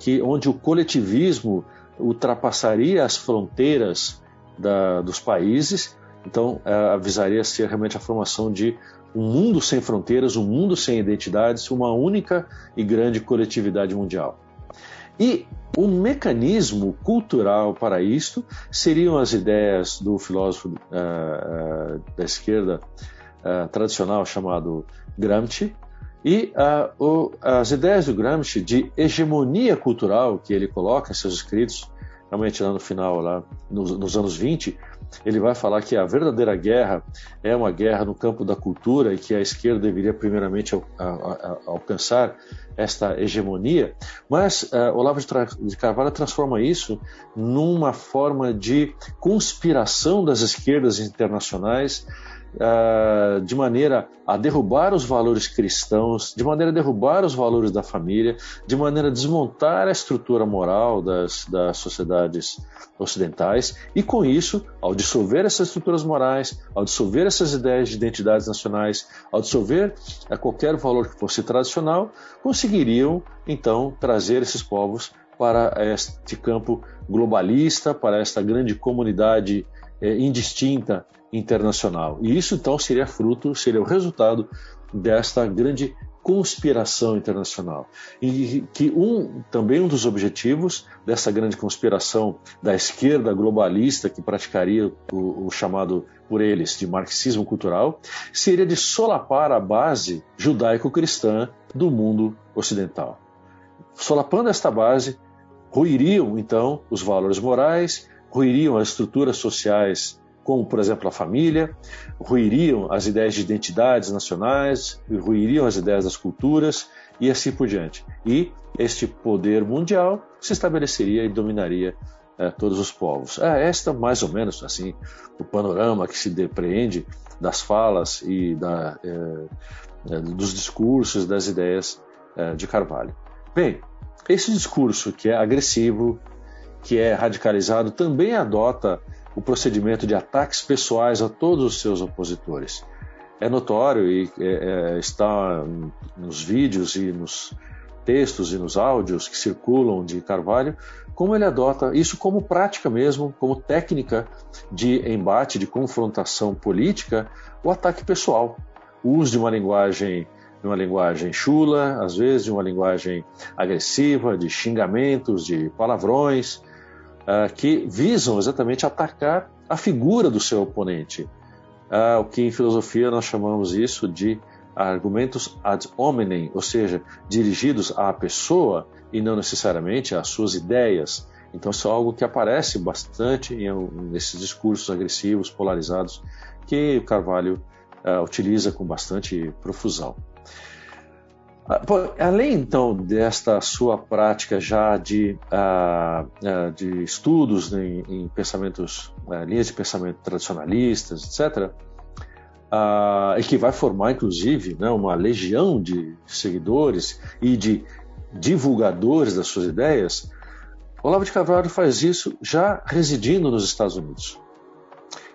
que, 0.00 0.20
onde 0.20 0.48
o 0.48 0.52
coletivismo 0.52 1.64
ultrapassaria 1.96 3.04
as 3.04 3.16
fronteiras 3.16 4.20
da, 4.58 5.00
dos 5.00 5.20
países, 5.20 5.96
então 6.26 6.60
avisaria 6.92 7.44
ser 7.44 7.68
realmente 7.68 7.96
a 7.96 8.00
formação 8.00 8.50
de 8.52 8.76
um 9.14 9.22
mundo 9.22 9.60
sem 9.60 9.80
fronteiras, 9.80 10.36
um 10.36 10.44
mundo 10.44 10.76
sem 10.76 10.98
identidades, 10.98 11.70
uma 11.70 11.92
única 11.92 12.46
e 12.76 12.84
grande 12.84 13.20
coletividade 13.20 13.94
mundial. 13.94 14.38
E 15.18 15.46
o 15.76 15.86
mecanismo 15.86 16.96
cultural 17.04 17.74
para 17.74 18.02
isto 18.02 18.44
seriam 18.70 19.18
as 19.18 19.32
ideias 19.32 20.00
do 20.00 20.18
filósofo 20.18 20.68
uh, 20.68 22.00
da 22.16 22.24
esquerda 22.24 22.80
uh, 23.44 23.68
tradicional 23.68 24.24
chamado 24.24 24.84
Gramsci 25.18 25.74
e 26.24 26.52
o, 26.98 27.32
as 27.40 27.70
ideias 27.70 28.06
do 28.06 28.14
Gramsci 28.14 28.60
de 28.60 28.92
hegemonia 28.96 29.76
cultural 29.76 30.38
que 30.38 30.52
ele 30.52 30.68
coloca 30.68 31.12
em 31.12 31.14
seus 31.14 31.34
escritos, 31.34 31.90
realmente 32.28 32.62
lá 32.62 32.72
no 32.72 32.80
final, 32.80 33.20
lá 33.20 33.42
nos, 33.70 33.90
nos 33.98 34.16
anos 34.16 34.36
20, 34.36 34.78
ele 35.24 35.40
vai 35.40 35.54
falar 35.54 35.82
que 35.82 35.96
a 35.96 36.04
verdadeira 36.04 36.54
guerra 36.56 37.02
é 37.42 37.54
uma 37.54 37.70
guerra 37.70 38.04
no 38.04 38.14
campo 38.14 38.44
da 38.44 38.56
cultura 38.56 39.12
e 39.12 39.18
que 39.18 39.34
a 39.34 39.40
esquerda 39.40 39.80
deveria 39.80 40.14
primeiramente 40.14 40.74
al, 40.74 40.84
a, 40.98 41.04
a, 41.04 41.58
alcançar 41.66 42.36
esta 42.76 43.20
hegemonia, 43.20 43.94
mas 44.28 44.62
uh, 44.72 44.96
Olavo 44.96 45.20
de 45.20 45.76
Carvalho 45.76 46.10
transforma 46.10 46.60
isso 46.60 47.00
numa 47.36 47.92
forma 47.92 48.54
de 48.54 48.94
conspiração 49.18 50.24
das 50.24 50.40
esquerdas 50.40 50.98
internacionais 50.98 52.06
uh, 52.54 53.40
de 53.40 53.54
maneira 53.54 54.08
a 54.26 54.36
derrubar 54.36 54.94
os 54.94 55.04
valores 55.04 55.48
cristãos, 55.48 56.34
de 56.36 56.44
maneira 56.44 56.70
a 56.70 56.74
derrubar 56.74 57.24
os 57.24 57.34
valores 57.34 57.70
da 57.70 57.82
família, 57.82 58.36
de 58.66 58.76
maneira 58.76 59.08
a 59.08 59.10
desmontar 59.10 59.88
a 59.88 59.90
estrutura 59.90 60.46
moral 60.46 61.02
das, 61.02 61.44
das 61.46 61.78
sociedades 61.78 62.60
ocidentais 62.98 63.76
e, 63.94 64.02
com 64.02 64.24
isso, 64.24 64.64
ao 64.80 64.94
dissolver 64.94 65.44
essas 65.44 65.68
estruturas 65.68 66.04
morais, 66.04 66.60
ao 66.74 66.84
dissolver 66.84 67.26
essas 67.26 67.52
ideias 67.52 67.88
de 67.88 67.96
identidades 67.96 68.46
nacionais, 68.46 69.08
ao 69.32 69.40
dissolver 69.40 69.94
a 70.28 70.36
qualquer 70.36 70.76
valor 70.76 71.08
que 71.08 71.18
fosse 71.18 71.42
tradicional, 71.42 72.12
conseguiriam 72.42 73.22
então 73.46 73.96
trazer 73.98 74.42
esses 74.42 74.62
povos 74.62 75.12
para 75.38 75.72
este 75.92 76.36
campo 76.36 76.82
globalista, 77.08 77.94
para 77.94 78.20
esta 78.20 78.42
grande 78.42 78.74
comunidade 78.74 79.66
eh, 80.00 80.18
indistinta 80.18 81.06
internacional. 81.32 82.18
E 82.20 82.36
isso 82.36 82.54
então 82.54 82.78
seria 82.78 83.06
fruto, 83.06 83.54
seria 83.54 83.80
o 83.80 83.84
resultado 83.84 84.48
desta 84.92 85.46
grande 85.46 85.94
conspiração 86.22 87.16
internacional. 87.16 87.88
E 88.20 88.64
que 88.74 88.92
um, 88.94 89.42
também 89.50 89.80
um 89.80 89.88
dos 89.88 90.04
objetivos 90.04 90.86
dessa 91.06 91.30
grande 91.30 91.56
conspiração 91.56 92.38
da 92.62 92.74
esquerda 92.74 93.32
globalista 93.32 94.10
que 94.10 94.20
praticaria 94.20 94.92
o, 95.12 95.46
o, 95.46 95.50
chamado 95.50 96.04
por 96.28 96.40
eles 96.40 96.78
de 96.78 96.86
marxismo 96.86 97.44
cultural 97.44 98.00
seria 98.32 98.66
de 98.66 98.76
solapar 98.76 99.50
a 99.50 99.58
base 99.58 100.22
judaico-cristã 100.36 101.48
do 101.74 101.90
mundo 101.90 102.36
ocidental. 102.54 103.18
Solapando 103.94 104.50
esta 104.50 104.70
base, 104.70 105.18
ruiriam 105.70 106.38
então 106.38 106.82
os 106.90 107.02
valores 107.02 107.38
morais, 107.38 108.08
ruiriam 108.30 108.76
as 108.76 108.88
estruturas 108.88 109.36
sociais 109.38 110.19
como, 110.50 110.66
por 110.66 110.80
exemplo, 110.80 111.06
a 111.06 111.12
família, 111.12 111.70
ruiriam 112.18 112.92
as 112.92 113.06
ideias 113.06 113.34
de 113.34 113.40
identidades 113.40 114.10
nacionais, 114.10 115.00
ruiriam 115.08 115.64
as 115.64 115.76
ideias 115.76 116.02
das 116.02 116.16
culturas 116.16 116.88
e 117.20 117.30
assim 117.30 117.52
por 117.52 117.68
diante. 117.68 118.04
E 118.26 118.50
este 118.76 119.06
poder 119.06 119.64
mundial 119.64 120.20
se 120.40 120.52
estabeleceria 120.52 121.24
e 121.24 121.28
dominaria 121.28 121.94
é, 122.36 122.50
todos 122.50 122.80
os 122.80 122.90
povos. 122.90 123.38
É 123.38 123.68
esta, 123.68 123.92
mais 123.92 124.24
ou 124.24 124.30
menos, 124.30 124.64
assim, 124.64 124.92
o 125.38 125.44
panorama 125.44 126.08
que 126.08 126.18
se 126.18 126.28
depreende 126.28 127.06
das 127.40 127.60
falas 127.60 128.20
e 128.22 128.56
da, 128.56 128.98
é, 129.04 130.16
é, 130.16 130.20
dos 130.20 130.52
discursos, 130.52 131.28
das 131.28 131.46
ideias 131.46 132.02
de 132.56 132.66
Carvalho. 132.66 133.14
Bem, 133.54 133.80
esse 134.28 134.52
discurso 134.52 135.12
que 135.12 135.28
é 135.28 135.36
agressivo, 135.36 136.18
que 136.82 136.98
é 136.98 137.12
radicalizado, 137.14 137.92
também 137.92 138.34
adota 138.34 139.00
o 139.34 139.40
procedimento 139.40 140.06
de 140.06 140.14
ataques 140.14 140.62
pessoais 140.62 141.22
a 141.22 141.28
todos 141.28 141.64
os 141.64 141.80
seus 141.80 142.00
opositores. 142.00 142.84
É 143.40 143.48
notório 143.48 144.06
e 144.06 144.30
é, 144.38 144.94
é, 144.94 144.98
está 144.98 145.64
nos 146.16 146.42
vídeos 146.42 146.94
e 146.96 147.12
nos 147.12 147.54
textos 148.04 148.52
e 148.52 148.58
nos 148.58 148.76
áudios 148.76 149.28
que 149.28 149.36
circulam 149.36 150.04
de 150.04 150.20
Carvalho, 150.20 150.76
como 151.14 151.34
ele 151.34 151.44
adota 151.44 151.94
isso 151.94 152.16
como 152.16 152.42
prática 152.42 152.88
mesmo, 152.88 153.34
como 153.38 153.56
técnica 153.56 154.26
de 154.70 155.06
embate, 155.10 155.58
de 155.58 155.66
confrontação 155.66 156.54
política, 156.54 157.30
o 157.62 157.70
ataque 157.70 158.04
pessoal. 158.04 158.56
O 159.02 159.18
uso 159.18 159.32
de 159.32 159.38
uma 159.38 159.50
linguagem 159.50 160.26
de 160.60 160.66
uma 160.66 160.76
linguagem 160.76 161.32
chula, 161.32 162.04
às 162.04 162.16
vezes 162.16 162.44
de 162.44 162.52
uma 162.52 162.62
linguagem 162.62 163.24
agressiva, 163.56 164.36
de 164.36 164.50
xingamentos, 164.50 165.46
de 165.46 165.70
palavrões, 165.70 166.62
uh, 167.30 167.52
que 167.54 167.86
visam 167.86 168.38
exatamente 168.38 168.84
atacar 168.84 169.50
a 169.68 169.76
figura 169.76 170.28
do 170.28 170.40
seu 170.40 170.62
oponente. 170.62 171.28
Uh, 171.88 172.20
o 172.20 172.24
que 172.24 172.42
em 172.42 172.50
filosofia 172.50 173.10
nós 173.10 173.24
chamamos 173.24 173.72
isso 173.72 174.08
de 174.08 174.40
argumentos 174.74 175.58
ad 175.62 175.88
hominem, 175.96 176.50
ou 176.54 176.62
seja, 176.62 177.02
dirigidos 177.28 177.96
à 177.96 178.12
pessoa 178.12 178.88
e 179.12 179.20
não 179.20 179.36
necessariamente 179.36 180.14
às 180.14 180.28
suas 180.28 180.54
ideias. 180.54 181.28
Então, 181.52 181.70
isso 181.70 181.88
é 181.88 181.90
algo 181.90 182.12
que 182.12 182.24
aparece 182.24 182.78
bastante 182.78 183.54
em, 183.54 183.72
nesses 184.10 184.40
discursos 184.40 184.88
agressivos, 184.88 185.50
polarizados, 185.50 186.22
que 186.66 186.98
o 186.98 187.04
Carvalho 187.04 187.60
uh, 188.04 188.22
utiliza 188.22 188.70
com 188.70 188.84
bastante 188.84 189.52
profusão. 189.60 190.14
Ah, 191.66 191.82
além 192.18 192.54
então 192.54 192.96
desta 192.96 193.60
sua 193.60 193.96
prática 193.96 194.60
já 194.60 194.96
de, 194.96 195.38
uh, 195.52 196.72
de 196.74 197.04
estudos 197.04 197.72
em, 197.72 198.02
em 198.08 198.28
pensamentos, 198.28 199.14
uh, 199.26 199.44
linhas 199.44 199.68
de 199.68 199.72
pensamento 199.72 200.18
tradicionalistas, 200.22 201.22
etc., 201.24 201.70
uh, 202.72 203.38
e 203.38 203.42
que 203.42 203.56
vai 203.56 203.72
formar, 203.72 204.12
inclusive, 204.12 204.76
né, 204.78 204.90
uma 204.90 205.14
legião 205.14 205.80
de 205.80 206.16
seguidores 206.26 207.20
e 207.40 207.56
de 207.56 207.84
divulgadores 208.32 209.34
das 209.34 209.46
suas 209.46 209.66
ideias, 209.66 210.30
Olavo 211.02 211.24
de 211.24 211.32
Carvalho 211.32 211.70
faz 211.70 212.02
isso 212.02 212.36
já 212.42 212.82
residindo 212.84 213.50
nos 213.50 213.64
Estados 213.64 213.96
Unidos. 213.96 214.38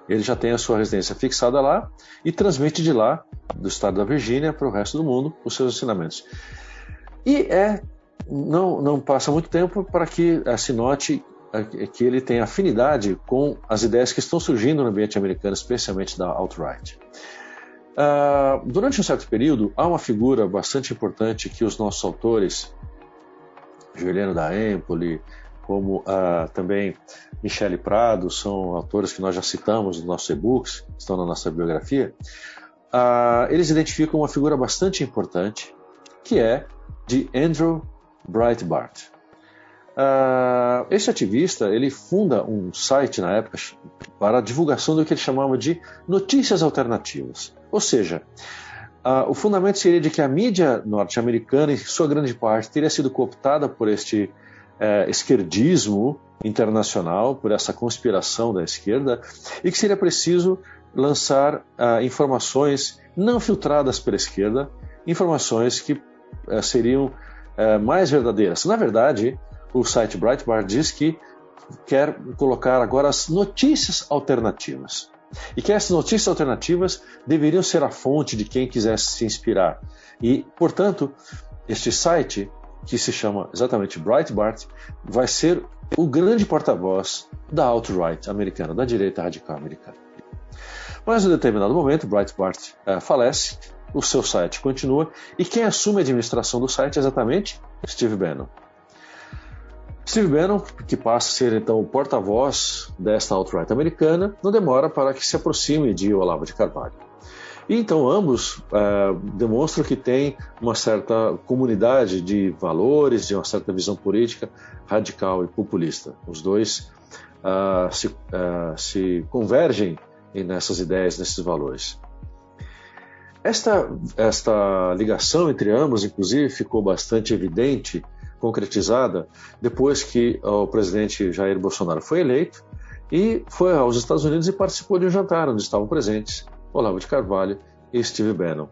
Ele 0.07 0.21
já 0.21 0.35
tem 0.35 0.51
a 0.51 0.57
sua 0.57 0.77
residência 0.77 1.15
fixada 1.15 1.59
lá 1.59 1.89
e 2.23 2.31
transmite 2.31 2.83
de 2.83 2.93
lá, 2.93 3.23
do 3.55 3.67
estado 3.67 3.97
da 3.97 4.03
Virgínia, 4.03 4.53
para 4.53 4.67
o 4.67 4.71
resto 4.71 4.97
do 4.97 5.03
mundo, 5.03 5.33
os 5.43 5.55
seus 5.55 5.75
ensinamentos. 5.75 6.23
E 7.25 7.37
é 7.37 7.81
não, 8.27 8.81
não 8.81 8.99
passa 8.99 9.31
muito 9.31 9.49
tempo 9.49 9.83
para 9.83 10.05
que 10.05 10.41
se 10.57 10.73
note 10.73 11.23
que 11.93 12.03
ele 12.03 12.19
tem 12.19 12.39
afinidade 12.39 13.17
com 13.27 13.57
as 13.69 13.83
ideias 13.83 14.11
que 14.11 14.19
estão 14.19 14.39
surgindo 14.39 14.83
no 14.83 14.89
ambiente 14.89 15.17
americano, 15.17 15.53
especialmente 15.53 16.17
da 16.17 16.27
alt-right. 16.27 16.99
Uh, 17.95 18.65
durante 18.65 18.99
um 18.99 19.03
certo 19.03 19.27
período, 19.29 19.71
há 19.77 19.87
uma 19.87 19.99
figura 19.99 20.45
bastante 20.47 20.91
importante 20.91 21.47
que 21.47 21.63
os 21.63 21.77
nossos 21.77 22.03
autores, 22.03 22.73
Juliano 23.95 24.33
da 24.33 24.51
Empoli, 24.53 25.21
como 25.65 25.97
uh, 25.99 26.49
também 26.53 26.95
Michele 27.43 27.77
Prado, 27.77 28.29
são 28.29 28.75
autores 28.75 29.13
que 29.13 29.21
nós 29.21 29.35
já 29.35 29.41
citamos 29.41 29.97
nos 29.97 30.05
nossos 30.05 30.29
e-books, 30.29 30.85
estão 30.97 31.17
na 31.17 31.25
nossa 31.25 31.49
biografia, 31.51 32.13
uh, 32.93 33.51
eles 33.51 33.69
identificam 33.69 34.19
uma 34.19 34.27
figura 34.27 34.55
bastante 34.55 35.03
importante, 35.03 35.73
que 36.23 36.39
é 36.39 36.65
de 37.07 37.29
Andrew 37.35 37.85
Breitbart. 38.27 39.15
Uh, 39.95 40.85
esse 40.91 41.09
ativista 41.09 41.69
ele 41.69 41.89
funda 41.89 42.43
um 42.43 42.73
site 42.73 43.21
na 43.21 43.31
época 43.37 43.57
para 44.19 44.39
a 44.39 44.41
divulgação 44.41 44.93
do 44.95 45.05
que 45.05 45.13
ele 45.13 45.21
chamava 45.21 45.57
de 45.57 45.79
notícias 46.07 46.61
alternativas. 46.61 47.55
Ou 47.71 47.79
seja, 47.79 48.21
uh, 49.05 49.29
o 49.29 49.33
fundamento 49.33 49.79
seria 49.79 50.01
de 50.01 50.09
que 50.09 50.21
a 50.21 50.27
mídia 50.27 50.81
norte-americana, 50.85 51.71
em 51.71 51.77
sua 51.77 52.07
grande 52.07 52.33
parte, 52.33 52.69
teria 52.69 52.89
sido 52.89 53.09
cooptada 53.09 53.69
por 53.69 53.87
este 53.87 54.29
uh, 54.79 55.09
esquerdismo 55.09 56.19
internacional, 56.43 57.35
por 57.35 57.51
essa 57.51 57.73
conspiração 57.73 58.53
da 58.53 58.63
esquerda, 58.63 59.21
e 59.63 59.71
que 59.71 59.77
seria 59.77 59.97
preciso 59.97 60.59
lançar 60.93 61.65
ah, 61.77 62.01
informações 62.03 63.01
não 63.17 63.39
filtradas 63.39 63.99
pela 63.99 64.15
esquerda, 64.15 64.69
informações 65.07 65.79
que 65.81 66.01
seriam 66.61 67.11
é, 67.57 67.77
mais 67.77 68.11
verdadeiras. 68.11 68.65
Na 68.65 68.75
verdade, 68.75 69.39
o 69.73 69.83
site 69.83 70.17
Breitbart 70.17 70.65
diz 70.65 70.91
que 70.91 71.17
quer 71.85 72.15
colocar 72.37 72.81
agora 72.81 73.07
as 73.07 73.29
notícias 73.29 74.05
alternativas. 74.09 75.09
E 75.55 75.61
que 75.61 75.71
essas 75.71 75.91
notícias 75.91 76.27
alternativas 76.27 77.01
deveriam 77.25 77.63
ser 77.63 77.83
a 77.83 77.89
fonte 77.89 78.37
de 78.37 78.45
quem 78.45 78.67
quisesse 78.67 79.05
se 79.05 79.25
inspirar. 79.25 79.79
E, 80.21 80.45
portanto, 80.57 81.11
este 81.67 81.91
site, 81.91 82.49
que 82.85 82.97
se 82.97 83.11
chama 83.11 83.49
exatamente 83.53 83.99
Breitbart, 83.99 84.65
vai 85.03 85.27
ser 85.27 85.63
o 85.97 86.07
grande 86.07 86.45
porta-voz 86.45 87.27
da 87.51 87.65
alt-right 87.65 88.29
americana, 88.29 88.73
da 88.73 88.85
direita 88.85 89.23
radical 89.23 89.57
americana. 89.57 89.97
Mas 91.05 91.23
em 91.23 91.27
um 91.27 91.31
determinado 91.31 91.73
momento, 91.73 92.07
Breitbart 92.07 92.71
uh, 92.87 92.99
falece 92.99 93.57
o 93.93 94.01
seu 94.01 94.23
site 94.23 94.59
continua 94.59 95.09
e 95.37 95.45
quem 95.45 95.63
assume 95.63 95.99
a 95.99 96.01
administração 96.01 96.59
do 96.59 96.67
site 96.67 96.97
é 96.97 96.99
exatamente 96.99 97.61
Steve 97.87 98.15
Bannon. 98.15 98.47
Steve 100.07 100.27
Bannon, 100.27 100.59
que 100.59 100.95
passa 100.95 101.29
a 101.29 101.31
ser 101.31 101.53
então 101.53 101.79
o 101.79 101.85
porta-voz 101.85 102.93
desta 102.99 103.33
alt-right 103.33 103.71
americana, 103.71 104.35
não 104.43 104.51
demora 104.51 104.89
para 104.89 105.13
que 105.13 105.25
se 105.25 105.35
aproxime 105.35 105.93
de 105.93 106.13
Olavo 106.13 106.45
de 106.45 106.53
Carvalho. 106.53 107.04
E 107.67 107.75
então 107.75 108.07
ambos 108.09 108.61
é, 108.71 109.15
demonstram 109.33 109.83
que 109.83 109.95
têm 109.95 110.37
uma 110.61 110.75
certa 110.75 111.37
comunidade 111.45 112.21
de 112.21 112.51
valores, 112.59 113.27
de 113.27 113.35
uma 113.35 113.43
certa 113.43 113.73
visão 113.73 113.95
política 113.95 114.49
radical 114.85 115.43
e 115.43 115.47
populista. 115.47 116.13
Os 116.27 116.41
dois 116.41 116.91
uh, 117.43 117.91
se, 117.91 118.07
uh, 118.07 118.77
se 118.77 119.25
convergem 119.29 119.97
nessas 120.33 120.79
ideias, 120.79 121.17
nesses 121.17 121.39
valores. 121.39 121.99
Esta, 123.43 123.89
esta 124.17 124.93
ligação 124.97 125.49
entre 125.49 125.71
ambos, 125.71 126.03
inclusive, 126.03 126.49
ficou 126.49 126.81
bastante 126.81 127.33
evidente, 127.33 128.03
concretizada, 128.39 129.27
depois 129.61 130.03
que 130.03 130.39
o 130.43 130.67
presidente 130.67 131.31
Jair 131.31 131.57
Bolsonaro 131.57 132.01
foi 132.01 132.19
eleito 132.19 132.63
e 133.11 133.43
foi 133.47 133.73
aos 133.73 133.95
Estados 133.95 134.25
Unidos 134.25 134.47
e 134.47 134.51
participou 134.51 134.99
de 134.99 135.05
um 135.05 135.09
jantar 135.09 135.47
onde 135.47 135.61
estavam 135.61 135.87
presentes 135.87 136.45
Olavo 136.77 136.99
de 136.99 137.07
Carvalho 137.07 137.59
e 137.93 138.03
Steve 138.03 138.33
Bannon. 138.33 138.67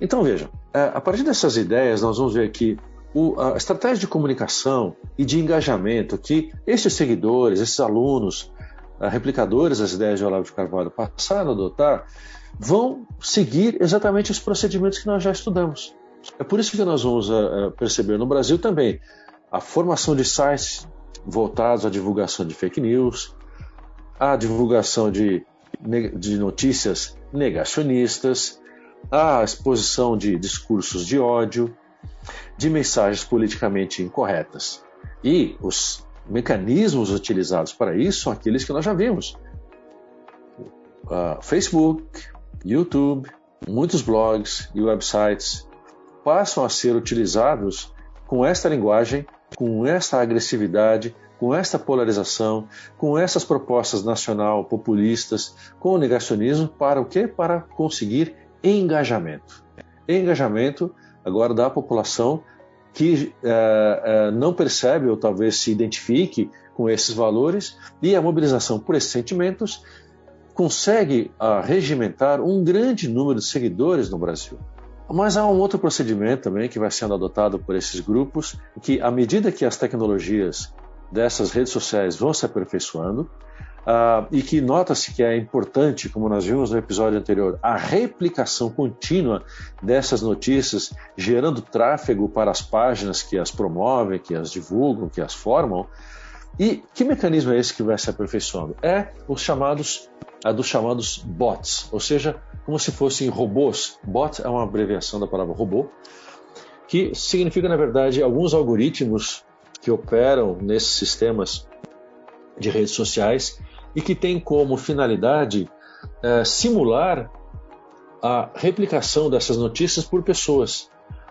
Então 0.00 0.22
vejam, 0.22 0.48
é, 0.74 0.90
a 0.94 1.00
partir 1.00 1.22
dessas 1.22 1.56
ideias, 1.56 2.02
nós 2.02 2.18
vamos 2.18 2.34
ver 2.34 2.50
que 2.50 2.78
a 3.38 3.56
estratégia 3.56 4.00
de 4.00 4.06
comunicação 4.06 4.94
e 5.16 5.24
de 5.24 5.40
engajamento 5.40 6.18
que 6.18 6.52
esses 6.66 6.92
seguidores, 6.92 7.60
esses 7.60 7.80
alunos, 7.80 8.52
replicadores 9.00 9.78
das 9.78 9.92
ideias 9.92 10.18
de 10.18 10.24
Olavo 10.24 10.44
de 10.44 10.52
Carvalho 10.52 10.90
passaram 10.90 11.50
a 11.50 11.52
adotar, 11.52 12.06
vão 12.58 13.06
seguir 13.20 13.78
exatamente 13.80 14.30
os 14.30 14.38
procedimentos 14.38 14.98
que 14.98 15.06
nós 15.06 15.22
já 15.22 15.30
estudamos. 15.30 15.94
É 16.38 16.44
por 16.44 16.58
isso 16.58 16.72
que 16.72 16.84
nós 16.84 17.02
vamos 17.02 17.30
uh, 17.30 17.70
perceber 17.78 18.18
no 18.18 18.26
Brasil 18.26 18.58
também 18.58 19.00
a 19.50 19.60
formação 19.60 20.16
de 20.16 20.24
sites 20.24 20.86
voltados 21.24 21.86
à 21.86 21.90
divulgação 21.90 22.46
de 22.46 22.54
fake 22.54 22.80
news, 22.80 23.34
à 24.18 24.36
divulgação 24.36 25.10
de, 25.10 25.44
de 25.80 26.38
notícias 26.38 27.16
negacionistas, 27.32 28.60
à 29.10 29.42
exposição 29.42 30.16
de 30.16 30.38
discursos 30.38 31.06
de 31.06 31.18
ódio, 31.18 31.76
de 32.56 32.70
mensagens 32.70 33.24
politicamente 33.24 34.02
incorretas. 34.02 34.84
E 35.22 35.56
os 35.60 36.06
mecanismos 36.28 37.10
utilizados 37.10 37.72
para 37.72 37.96
isso 37.96 38.22
são 38.22 38.32
aqueles 38.32 38.64
que 38.64 38.72
nós 38.72 38.84
já 38.84 38.92
vimos. 38.92 39.36
Uh, 41.04 41.40
Facebook, 41.40 42.04
YouTube, 42.64 43.30
muitos 43.68 44.02
blogs 44.02 44.68
e 44.74 44.82
websites 44.82 45.68
passam 46.24 46.64
a 46.64 46.68
ser 46.68 46.96
utilizados 46.96 47.94
com 48.26 48.44
esta 48.44 48.68
linguagem, 48.68 49.24
com 49.54 49.86
esta 49.86 50.20
agressividade, 50.20 51.14
com 51.38 51.54
esta 51.54 51.78
polarização, 51.78 52.66
com 52.96 53.18
essas 53.18 53.44
propostas 53.44 54.04
nacional 54.04 54.64
populistas, 54.64 55.54
com 55.78 55.90
o 55.90 55.98
negacionismo, 55.98 56.68
para 56.68 57.00
o 57.00 57.04
quê? 57.04 57.26
Para 57.26 57.60
conseguir 57.60 58.34
engajamento. 58.62 59.64
Engajamento 60.08 60.94
agora 61.24 61.52
da 61.52 61.68
população 61.68 62.42
que 62.92 63.34
é, 63.44 64.02
é, 64.04 64.30
não 64.30 64.54
percebe 64.54 65.08
ou 65.08 65.16
talvez 65.18 65.56
se 65.56 65.70
identifique 65.70 66.50
com 66.74 66.88
esses 66.88 67.14
valores 67.14 67.76
e 68.00 68.16
a 68.16 68.22
mobilização 68.22 68.78
por 68.78 68.94
esses 68.94 69.10
sentimentos 69.10 69.82
consegue 70.54 71.30
uh, 71.38 71.60
regimentar 71.62 72.40
um 72.40 72.64
grande 72.64 73.06
número 73.06 73.38
de 73.38 73.44
seguidores 73.44 74.08
no 74.08 74.16
Brasil. 74.16 74.58
Mas 75.08 75.36
há 75.36 75.46
um 75.46 75.58
outro 75.58 75.78
procedimento 75.78 76.44
também 76.44 76.68
que 76.68 76.78
vai 76.78 76.90
sendo 76.90 77.12
adotado 77.12 77.58
por 77.58 77.76
esses 77.76 78.00
grupos, 78.00 78.58
que 78.80 78.98
à 79.00 79.10
medida 79.10 79.52
que 79.52 79.66
as 79.66 79.76
tecnologias 79.76 80.74
dessas 81.10 81.50
redes 81.50 81.72
sociais 81.72 82.16
vão 82.16 82.32
se 82.32 82.44
aperfeiçoando, 82.44 83.30
uh, 83.86 84.26
e 84.32 84.42
que 84.42 84.60
nota-se 84.60 85.14
que 85.14 85.22
é 85.22 85.36
importante, 85.36 86.08
como 86.08 86.28
nós 86.28 86.44
vimos 86.44 86.70
no 86.70 86.78
episódio 86.78 87.18
anterior, 87.18 87.58
a 87.62 87.76
replicação 87.76 88.70
contínua 88.70 89.42
dessas 89.82 90.22
notícias, 90.22 90.92
gerando 91.16 91.62
tráfego 91.62 92.28
para 92.28 92.50
as 92.50 92.60
páginas 92.60 93.22
que 93.22 93.38
as 93.38 93.50
promovem, 93.50 94.18
que 94.18 94.34
as 94.34 94.50
divulgam, 94.50 95.08
que 95.08 95.20
as 95.20 95.34
formam. 95.34 95.86
E 96.58 96.82
que 96.94 97.04
mecanismo 97.04 97.52
é 97.52 97.58
esse 97.58 97.74
que 97.74 97.82
vai 97.82 97.98
se 97.98 98.08
aperfeiçoando? 98.08 98.74
É 98.82 99.08
os 99.28 99.42
chamados 99.42 100.08
a 100.44 100.52
dos 100.52 100.66
chamados 100.66 101.18
bots, 101.18 101.88
ou 101.90 101.98
seja, 101.98 102.36
como 102.64 102.78
se 102.78 102.92
fossem 102.92 103.28
robôs. 103.28 103.98
Bot 104.04 104.40
é 104.42 104.48
uma 104.48 104.62
abreviação 104.62 105.18
da 105.18 105.26
palavra 105.26 105.54
robô, 105.54 105.88
que 106.86 107.12
significa, 107.14 107.68
na 107.68 107.76
verdade, 107.76 108.22
alguns 108.22 108.54
algoritmos 108.54 109.44
que 109.86 109.90
operam 109.92 110.58
nesses 110.60 110.88
sistemas 110.88 111.64
de 112.58 112.70
redes 112.70 112.90
sociais 112.90 113.62
e 113.94 114.02
que 114.02 114.16
têm 114.16 114.40
como 114.40 114.76
finalidade 114.76 115.70
é, 116.20 116.44
simular 116.44 117.30
a 118.20 118.50
replicação 118.56 119.30
dessas 119.30 119.56
notícias 119.56 120.04
por 120.04 120.24
pessoas. 120.24 120.90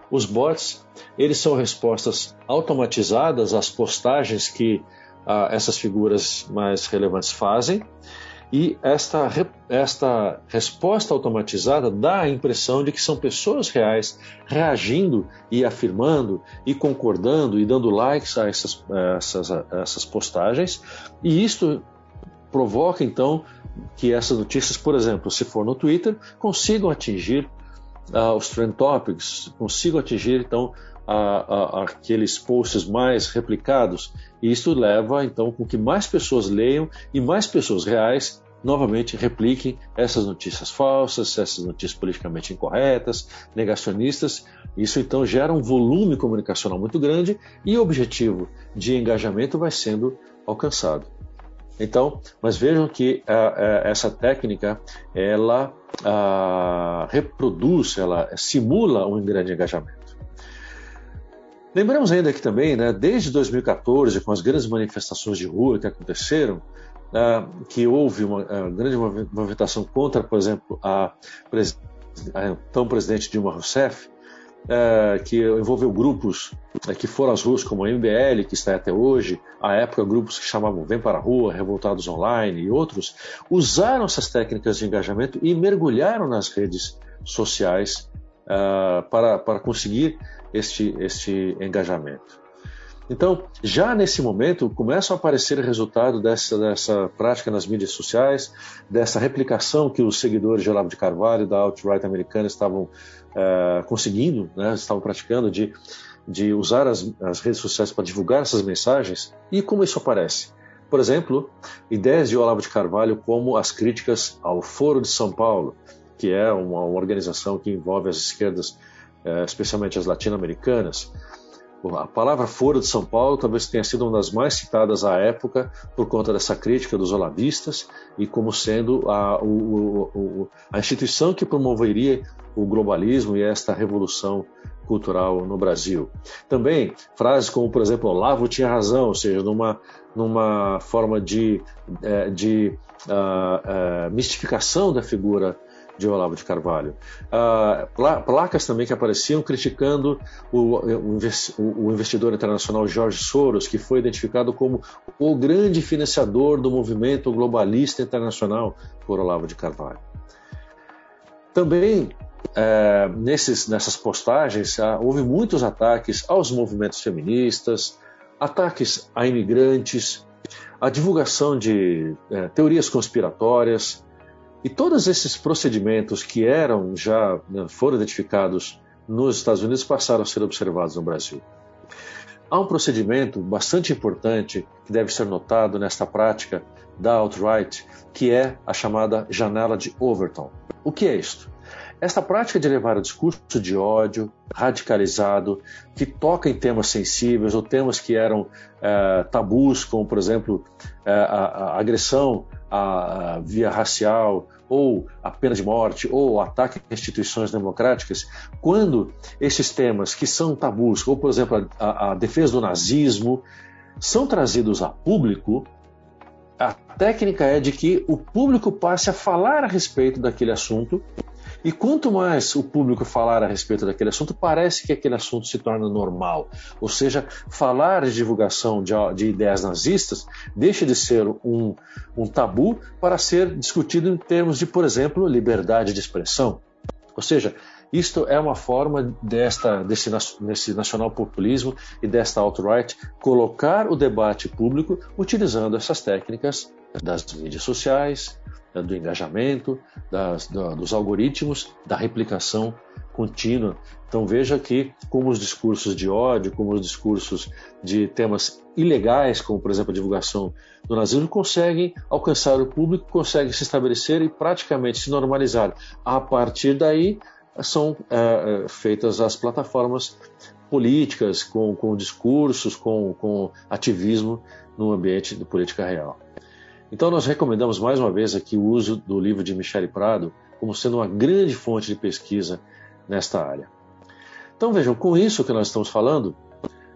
Os 0.10 0.26
bots, 0.26 0.88
eles 1.18 1.38
são 1.38 1.58
respostas 1.58 2.34
automatizadas 2.48 3.54
às 3.54 3.70
postagens 3.70 4.48
que 4.48 4.82
ah, 5.28 5.50
essas 5.52 5.78
figuras 5.78 6.48
mais 6.50 6.88
relevantes 6.88 7.32
fazem 7.32 7.84
e 8.52 8.78
esta, 8.82 9.30
esta 9.68 10.42
resposta 10.48 11.14
automatizada 11.14 11.90
dá 11.90 12.22
a 12.22 12.30
impressão 12.30 12.84
de 12.84 12.92
que 12.92 13.02
são 13.02 13.18
pessoas 13.18 13.70
reais 13.70 14.20
reagindo 14.46 15.28
e 15.52 15.66
afirmando 15.66 16.42
e 16.66 16.74
concordando 16.74 17.60
e 17.60 17.66
dando 17.66 17.90
likes 17.90 18.38
a 18.38 18.48
essas, 18.48 18.84
essas, 19.18 19.50
essas 19.72 20.06
postagens, 20.06 20.82
e 21.24 21.44
isto 21.44 21.82
provoca 22.52 23.04
então 23.04 23.44
que 23.98 24.14
essas 24.14 24.38
notícias, 24.38 24.78
por 24.78 24.96
exemplo, 24.96 25.30
se 25.30 25.44
for 25.44 25.66
no 25.66 25.76
Twitter, 25.76 26.16
consigam 26.40 26.90
atingir 26.90 27.50
uh, 28.14 28.36
os 28.36 28.50
trend 28.50 28.74
topics, 28.74 29.54
consigam 29.58 30.00
atingir 30.00 30.42
então 30.42 30.74
a, 31.08 31.16
a, 31.16 31.84
aqueles 31.84 32.38
posts 32.38 32.86
mais 32.86 33.28
replicados, 33.28 34.14
e 34.42 34.52
isso 34.52 34.74
leva 34.74 35.24
então 35.24 35.52
com 35.52 35.66
que 35.66 35.78
mais 35.78 36.08
pessoas 36.08 36.50
leiam 36.50 36.90
e 37.14 37.22
mais 37.22 37.46
pessoas 37.46 37.86
reais 37.86 38.44
novamente 38.64 39.16
repliquem 39.16 39.78
essas 39.96 40.26
notícias 40.26 40.72
falsas, 40.72 41.38
essas 41.38 41.64
notícias 41.64 41.94
politicamente 41.94 42.52
incorretas, 42.52 43.30
negacionistas. 43.56 44.44
Isso 44.76 45.00
então 45.00 45.24
gera 45.24 45.54
um 45.54 45.62
volume 45.62 46.18
comunicacional 46.18 46.80
muito 46.80 47.00
grande 47.00 47.40
e 47.64 47.78
o 47.78 47.82
objetivo 47.84 48.50
de 48.76 48.96
engajamento 48.96 49.60
vai 49.60 49.70
sendo 49.70 50.18
alcançado. 50.48 51.15
Então, 51.80 52.22
mas 52.42 52.56
vejam 52.58 52.88
que 52.88 53.24
uh, 53.28 53.88
essa 53.88 54.10
técnica 54.10 54.80
ela 55.14 55.74
uh, 56.02 57.08
reproduz, 57.10 57.98
ela 57.98 58.30
simula 58.38 59.06
um 59.06 59.22
grande 59.22 59.54
engajamento. 59.54 60.16
Lembramos 61.74 62.12
ainda 62.12 62.32
que 62.32 62.42
também, 62.42 62.78
né, 62.78 62.94
desde 62.94 63.30
2014, 63.32 64.22
com 64.22 64.32
as 64.32 64.40
grandes 64.40 64.66
manifestações 64.68 65.38
de 65.38 65.46
rua 65.46 65.78
que 65.78 65.86
aconteceram, 65.86 66.62
uh, 67.12 67.66
que 67.66 67.86
houve 67.86 68.24
uma 68.24 68.44
grande 68.72 68.96
movimentação 68.96 69.84
contra, 69.84 70.24
por 70.24 70.38
exemplo, 70.38 70.80
a, 70.82 71.12
a 72.34 72.48
então 72.48 72.88
presidente 72.88 73.30
Dilma 73.30 73.52
Rousseff, 73.52 74.10
uh, 74.66 75.24
que 75.24 75.42
envolveu 75.42 75.92
grupos 75.92 76.54
que 77.00 77.08
foram 77.08 77.34
às 77.34 77.42
ruas 77.42 77.64
como 77.64 77.86
a 77.86 77.90
MBL, 77.90 78.44
que 78.48 78.54
está 78.54 78.76
até 78.76 78.92
hoje, 78.92 79.42
à 79.62 79.74
época 79.74 80.04
grupos 80.04 80.38
que 80.38 80.46
chamavam 80.46 80.84
Vem 80.84 81.00
para 81.00 81.18
a 81.18 81.22
Rua, 81.22 81.54
Revoltados 81.54 82.08
Online 82.08 82.62
e 82.62 82.70
outros, 82.70 83.16
usaram 83.50 84.06
essas 84.06 84.30
técnicas 84.30 84.78
de 84.78 84.86
engajamento 84.86 85.40
e 85.42 85.56
mergulharam 85.56 86.28
nas 86.28 86.50
redes 86.50 87.00
sociais 87.24 88.10
para, 89.10 89.40
para 89.40 89.60
conseguir 89.60 90.20
este, 90.54 90.96
este 91.00 91.58
engajamento. 91.60 92.45
Então, 93.10 93.44
já 93.62 93.94
nesse 93.94 94.22
momento, 94.22 94.70
começam 94.70 95.16
a 95.16 95.20
aparecer 95.20 95.60
resultado 95.60 96.22
dessa, 96.22 96.58
dessa 96.58 97.10
prática 97.16 97.52
nas 97.52 97.68
mídias 97.68 97.92
sociais, 97.92 98.52
dessa 98.90 99.20
replicação 99.20 99.90
que 99.90 100.02
os 100.02 100.20
seguidores 100.20 100.64
de 100.64 100.70
Olavo 100.70 100.90
de 100.90 100.98
Carvalho, 100.98 101.46
da 101.46 101.58
alt-right 101.58 102.04
americana, 102.06 102.48
estavam 102.48 102.84
uh, 102.84 103.86
conseguindo, 103.86 104.50
né, 104.56 104.74
estavam 104.74 105.02
praticando, 105.02 105.52
de, 105.52 105.72
de 106.28 106.52
usar 106.54 106.88
as, 106.88 107.14
as 107.22 107.42
redes 107.42 107.60
sociais 107.60 107.92
para 107.92 108.04
divulgar 108.04 108.42
essas 108.42 108.64
mensagens. 108.64 109.34
E 109.52 109.62
como 109.62 109.84
isso 109.84 110.00
aparece? 110.00 110.50
Por 110.90 111.00
exemplo, 111.00 111.50
ideias 111.92 112.30
de 112.30 112.38
Olavo 112.38 112.62
de 112.62 112.70
Carvalho 112.70 113.18
como 113.18 113.56
as 113.56 113.72
críticas 113.72 114.40
ao 114.42 114.62
Foro 114.62 115.00
de 115.00 115.08
São 115.08 115.32
Paulo, 115.32 115.76
que 116.18 116.32
é 116.32 116.52
uma, 116.52 116.80
uma 116.80 117.00
organização 117.00 117.60
que 117.60 117.70
envolve 117.70 118.10
as 118.10 118.18
esquerdas 118.18 118.78
é, 119.26 119.44
especialmente 119.44 119.98
as 119.98 120.06
latino-americanas. 120.06 121.12
A 121.94 122.08
palavra 122.08 122.48
Foro 122.48 122.80
de 122.80 122.88
São 122.88 123.06
Paulo 123.06 123.38
talvez 123.38 123.68
tenha 123.68 123.84
sido 123.84 124.08
uma 124.08 124.18
das 124.18 124.32
mais 124.32 124.56
citadas 124.56 125.04
à 125.04 125.18
época 125.18 125.72
por 125.96 126.08
conta 126.08 126.34
dessa 126.34 126.56
crítica 126.56 126.98
dos 126.98 127.12
olavistas 127.12 127.88
e 128.18 128.26
como 128.26 128.52
sendo 128.52 129.10
a, 129.10 129.42
o, 129.44 130.10
o, 130.16 130.50
a 130.72 130.80
instituição 130.80 131.34
que 131.34 131.46
promoveria 131.46 132.24
o 132.56 132.66
globalismo 132.66 133.36
e 133.36 133.44
esta 133.44 133.74
revolução 133.74 134.46
cultural 134.88 135.46
no 135.46 135.58
Brasil. 135.58 136.10
Também 136.48 136.94
frases 137.16 137.50
como, 137.50 137.70
por 137.70 137.82
exemplo, 137.82 138.10
Olavo 138.10 138.48
tinha 138.48 138.68
razão, 138.68 139.08
ou 139.08 139.16
seja, 139.16 139.42
numa, 139.44 139.80
numa 140.16 140.80
forma 140.80 141.20
de, 141.20 141.62
é, 142.02 142.30
de 142.30 142.78
uh, 143.08 144.08
uh, 144.08 144.12
mistificação 144.12 144.94
da 144.94 145.02
figura 145.02 145.58
de 145.98 146.08
Olavo 146.08 146.36
de 146.36 146.44
Carvalho. 146.44 146.96
Ah, 147.32 147.88
placas 148.26 148.66
também 148.66 148.86
que 148.86 148.94
apareciam 148.94 149.42
criticando 149.42 150.20
o, 150.52 150.80
o, 151.58 151.92
investidor 151.92 152.34
internacional 152.34 152.88
Jorge 152.88 153.24
Soros, 153.24 153.68
que 153.68 153.78
foi 153.78 154.00
identificado 154.00 154.54
como 154.54 154.82
o 155.20 155.36
grande 155.36 155.82
financiador 155.82 156.60
do 156.60 156.70
movimento 156.70 157.32
globalista 157.32 158.02
internacional 158.02 158.76
por 159.06 159.20
Olavo 159.20 159.48
de 159.48 159.56
Carvalho. 159.56 160.00
Também 161.54 162.10
é, 162.56 163.10
nesses, 163.16 163.68
nessas 163.68 163.96
postagens 163.96 164.80
ah, 164.80 165.00
houve 165.00 165.22
muitos 165.22 165.64
ataques 165.64 166.26
aos 166.30 166.52
movimentos 166.52 167.02
feministas, 167.02 167.98
ataques 168.40 169.10
a 169.16 169.26
imigrantes, 169.26 170.26
a 170.80 170.90
divulgação 170.90 171.58
de 171.58 172.16
é, 172.30 172.48
teorias 172.50 172.90
conspiratórias, 172.90 174.06
e 174.66 174.70
todos 174.70 175.06
esses 175.06 175.38
procedimentos 175.38 176.24
que 176.24 176.44
eram 176.44 176.96
já 176.96 177.40
né, 177.48 177.68
foram 177.70 177.98
identificados 177.98 178.82
nos 179.08 179.38
Estados 179.38 179.62
Unidos 179.62 179.84
passaram 179.84 180.24
a 180.24 180.26
ser 180.26 180.42
observados 180.42 180.96
no 180.96 181.04
Brasil. 181.04 181.40
Há 182.50 182.60
um 182.60 182.66
procedimento 182.66 183.40
bastante 183.40 183.94
importante 183.94 184.68
que 184.84 184.92
deve 184.92 185.14
ser 185.14 185.28
notado 185.28 185.78
nesta 185.78 186.04
prática 186.04 186.64
da 186.98 187.14
alt-right, 187.14 187.86
que 188.12 188.32
é 188.32 188.58
a 188.66 188.74
chamada 188.74 189.28
janela 189.30 189.78
de 189.78 189.96
Overton. 190.00 190.50
O 190.84 190.92
que 190.92 191.08
é 191.08 191.16
isto? 191.16 191.48
Esta 192.02 192.20
prática 192.20 192.60
de 192.60 192.68
levar 192.68 192.98
o 192.98 193.02
discurso 193.04 193.62
de 193.62 193.78
ódio 193.78 194.32
radicalizado, 194.52 195.62
que 195.96 196.08
toca 196.08 196.50
em 196.50 196.56
temas 196.56 196.88
sensíveis 196.88 197.54
ou 197.54 197.62
temas 197.62 198.00
que 198.00 198.16
eram 198.16 198.48
é, 198.82 199.24
tabus, 199.26 199.86
como, 199.86 200.08
por 200.08 200.18
exemplo, 200.18 200.64
é, 201.06 201.12
a, 201.12 201.46
a, 201.46 201.80
agressão 201.80 202.48
a, 202.70 203.36
a 203.36 203.40
via 203.40 203.70
racial 203.70 204.48
ou 204.68 205.08
a 205.24 205.30
pena 205.30 205.56
de 205.56 205.64
morte, 205.64 206.08
ou 206.12 206.42
ataque 206.42 206.80
a 206.90 206.94
instituições 206.94 207.52
democráticas, 207.52 208.28
quando 208.62 209.14
esses 209.40 209.72
temas 209.72 210.16
que 210.16 210.26
são 210.26 210.56
tabus, 210.56 211.08
ou 211.08 211.16
por 211.16 211.30
exemplo 211.30 211.70
a, 211.80 212.12
a 212.12 212.16
defesa 212.16 212.54
do 212.54 212.62
nazismo, 212.62 213.44
são 214.00 214.28
trazidos 214.28 214.82
a 214.82 214.90
público, 214.90 215.66
a 216.58 216.74
técnica 216.74 217.46
é 217.46 217.60
de 217.60 217.72
que 217.72 218.04
o 218.08 218.18
público 218.18 218.72
passe 218.72 219.10
a 219.10 219.14
falar 219.14 219.64
a 219.64 219.68
respeito 219.68 220.20
daquele 220.20 220.52
assunto 220.52 221.04
e 221.66 221.72
quanto 221.72 222.12
mais 222.12 222.56
o 222.56 222.62
público 222.62 223.04
falar 223.04 223.42
a 223.42 223.48
respeito 223.48 223.88
daquele 223.88 224.12
assunto, 224.12 224.36
parece 224.36 224.86
que 224.86 224.94
aquele 224.94 225.16
assunto 225.16 225.48
se 225.48 225.58
torna 225.58 225.90
normal. 225.90 226.48
Ou 226.80 226.88
seja, 226.88 227.28
falar 227.50 228.06
de 228.06 228.14
divulgação 228.14 228.84
de, 228.84 228.94
de 229.16 229.30
ideias 229.30 229.64
nazistas 229.64 230.28
deixa 230.56 230.86
de 230.86 230.94
ser 230.94 231.26
um, 231.44 231.76
um 232.16 232.28
tabu 232.28 232.80
para 233.02 233.18
ser 233.18 233.56
discutido 233.58 234.08
em 234.08 234.16
termos 234.16 234.60
de, 234.60 234.68
por 234.68 234.86
exemplo, 234.86 235.28
liberdade 235.28 235.92
de 235.92 236.00
expressão. 236.00 236.62
Ou 237.16 237.24
seja, 237.24 237.56
isto 237.92 238.28
é 238.28 238.40
uma 238.40 238.54
forma 238.54 239.16
desta, 239.24 239.84
desse, 239.84 240.12
desse 240.42 240.72
nacional 240.76 241.10
populismo 241.10 241.76
e 242.00 242.08
desta 242.08 242.42
alt-right 242.42 242.96
colocar 243.20 243.92
o 243.92 243.96
debate 243.96 244.48
público 244.48 245.00
utilizando 245.18 245.76
essas 245.76 246.00
técnicas 246.00 246.72
das 247.02 247.26
mídias 247.34 247.64
sociais, 247.64 248.40
do 248.82 248.96
engajamento, 248.96 249.80
das, 250.12 250.48
dos 250.48 250.94
algoritmos, 250.94 251.74
da 251.86 251.96
replicação 251.96 252.74
contínua. 253.14 253.78
Então 254.08 254.28
veja 254.28 254.60
que 254.60 254.94
como 255.10 255.30
os 255.30 255.40
discursos 255.40 255.96
de 255.96 256.10
ódio, 256.10 256.52
como 256.52 256.74
os 256.74 256.82
discursos 256.82 257.50
de 257.84 258.08
temas 258.08 258.62
ilegais, 258.76 259.42
como 259.42 259.60
por 259.60 259.72
exemplo 259.72 259.92
a 259.92 259.94
divulgação 259.94 260.54
do 260.88 260.96
nazismo, 260.96 261.28
conseguem 261.28 261.94
alcançar 262.10 262.60
o 262.60 262.68
público, 262.68 263.10
conseguem 263.10 263.54
se 263.54 263.64
estabelecer 263.64 264.22
e 264.22 264.30
praticamente 264.30 265.00
se 265.00 265.10
normalizar. 265.10 265.74
A 266.04 266.20
partir 266.20 266.74
daí 266.74 267.18
são 267.62 267.96
é, 268.10 268.66
é 268.66 268.68
feitas 268.68 269.22
as 269.22 269.36
plataformas 269.36 270.18
políticas 270.70 271.44
com, 271.44 271.74
com 271.76 271.96
discursos, 271.96 272.76
com, 272.76 273.14
com 273.14 273.52
ativismo 273.70 274.44
no 274.78 274.92
ambiente 274.92 275.36
de 275.36 275.46
política 275.46 275.86
real. 275.86 276.20
Então, 276.92 277.10
nós 277.10 277.26
recomendamos 277.26 277.80
mais 277.80 278.00
uma 278.00 278.12
vez 278.12 278.36
aqui 278.36 278.56
o 278.58 278.64
uso 278.64 278.98
do 278.98 279.20
livro 279.20 279.44
de 279.44 279.56
Michele 279.56 279.88
Prado 279.88 280.32
como 280.60 280.74
sendo 280.74 280.98
uma 280.98 281.08
grande 281.08 281.56
fonte 281.56 281.88
de 281.88 281.96
pesquisa 281.96 282.60
nesta 283.08 283.44
área. 283.44 283.70
Então, 284.56 284.72
vejam, 284.72 284.96
com 284.96 285.18
isso 285.18 285.44
que 285.44 285.52
nós 285.52 285.68
estamos 285.68 285.90
falando, 285.90 286.36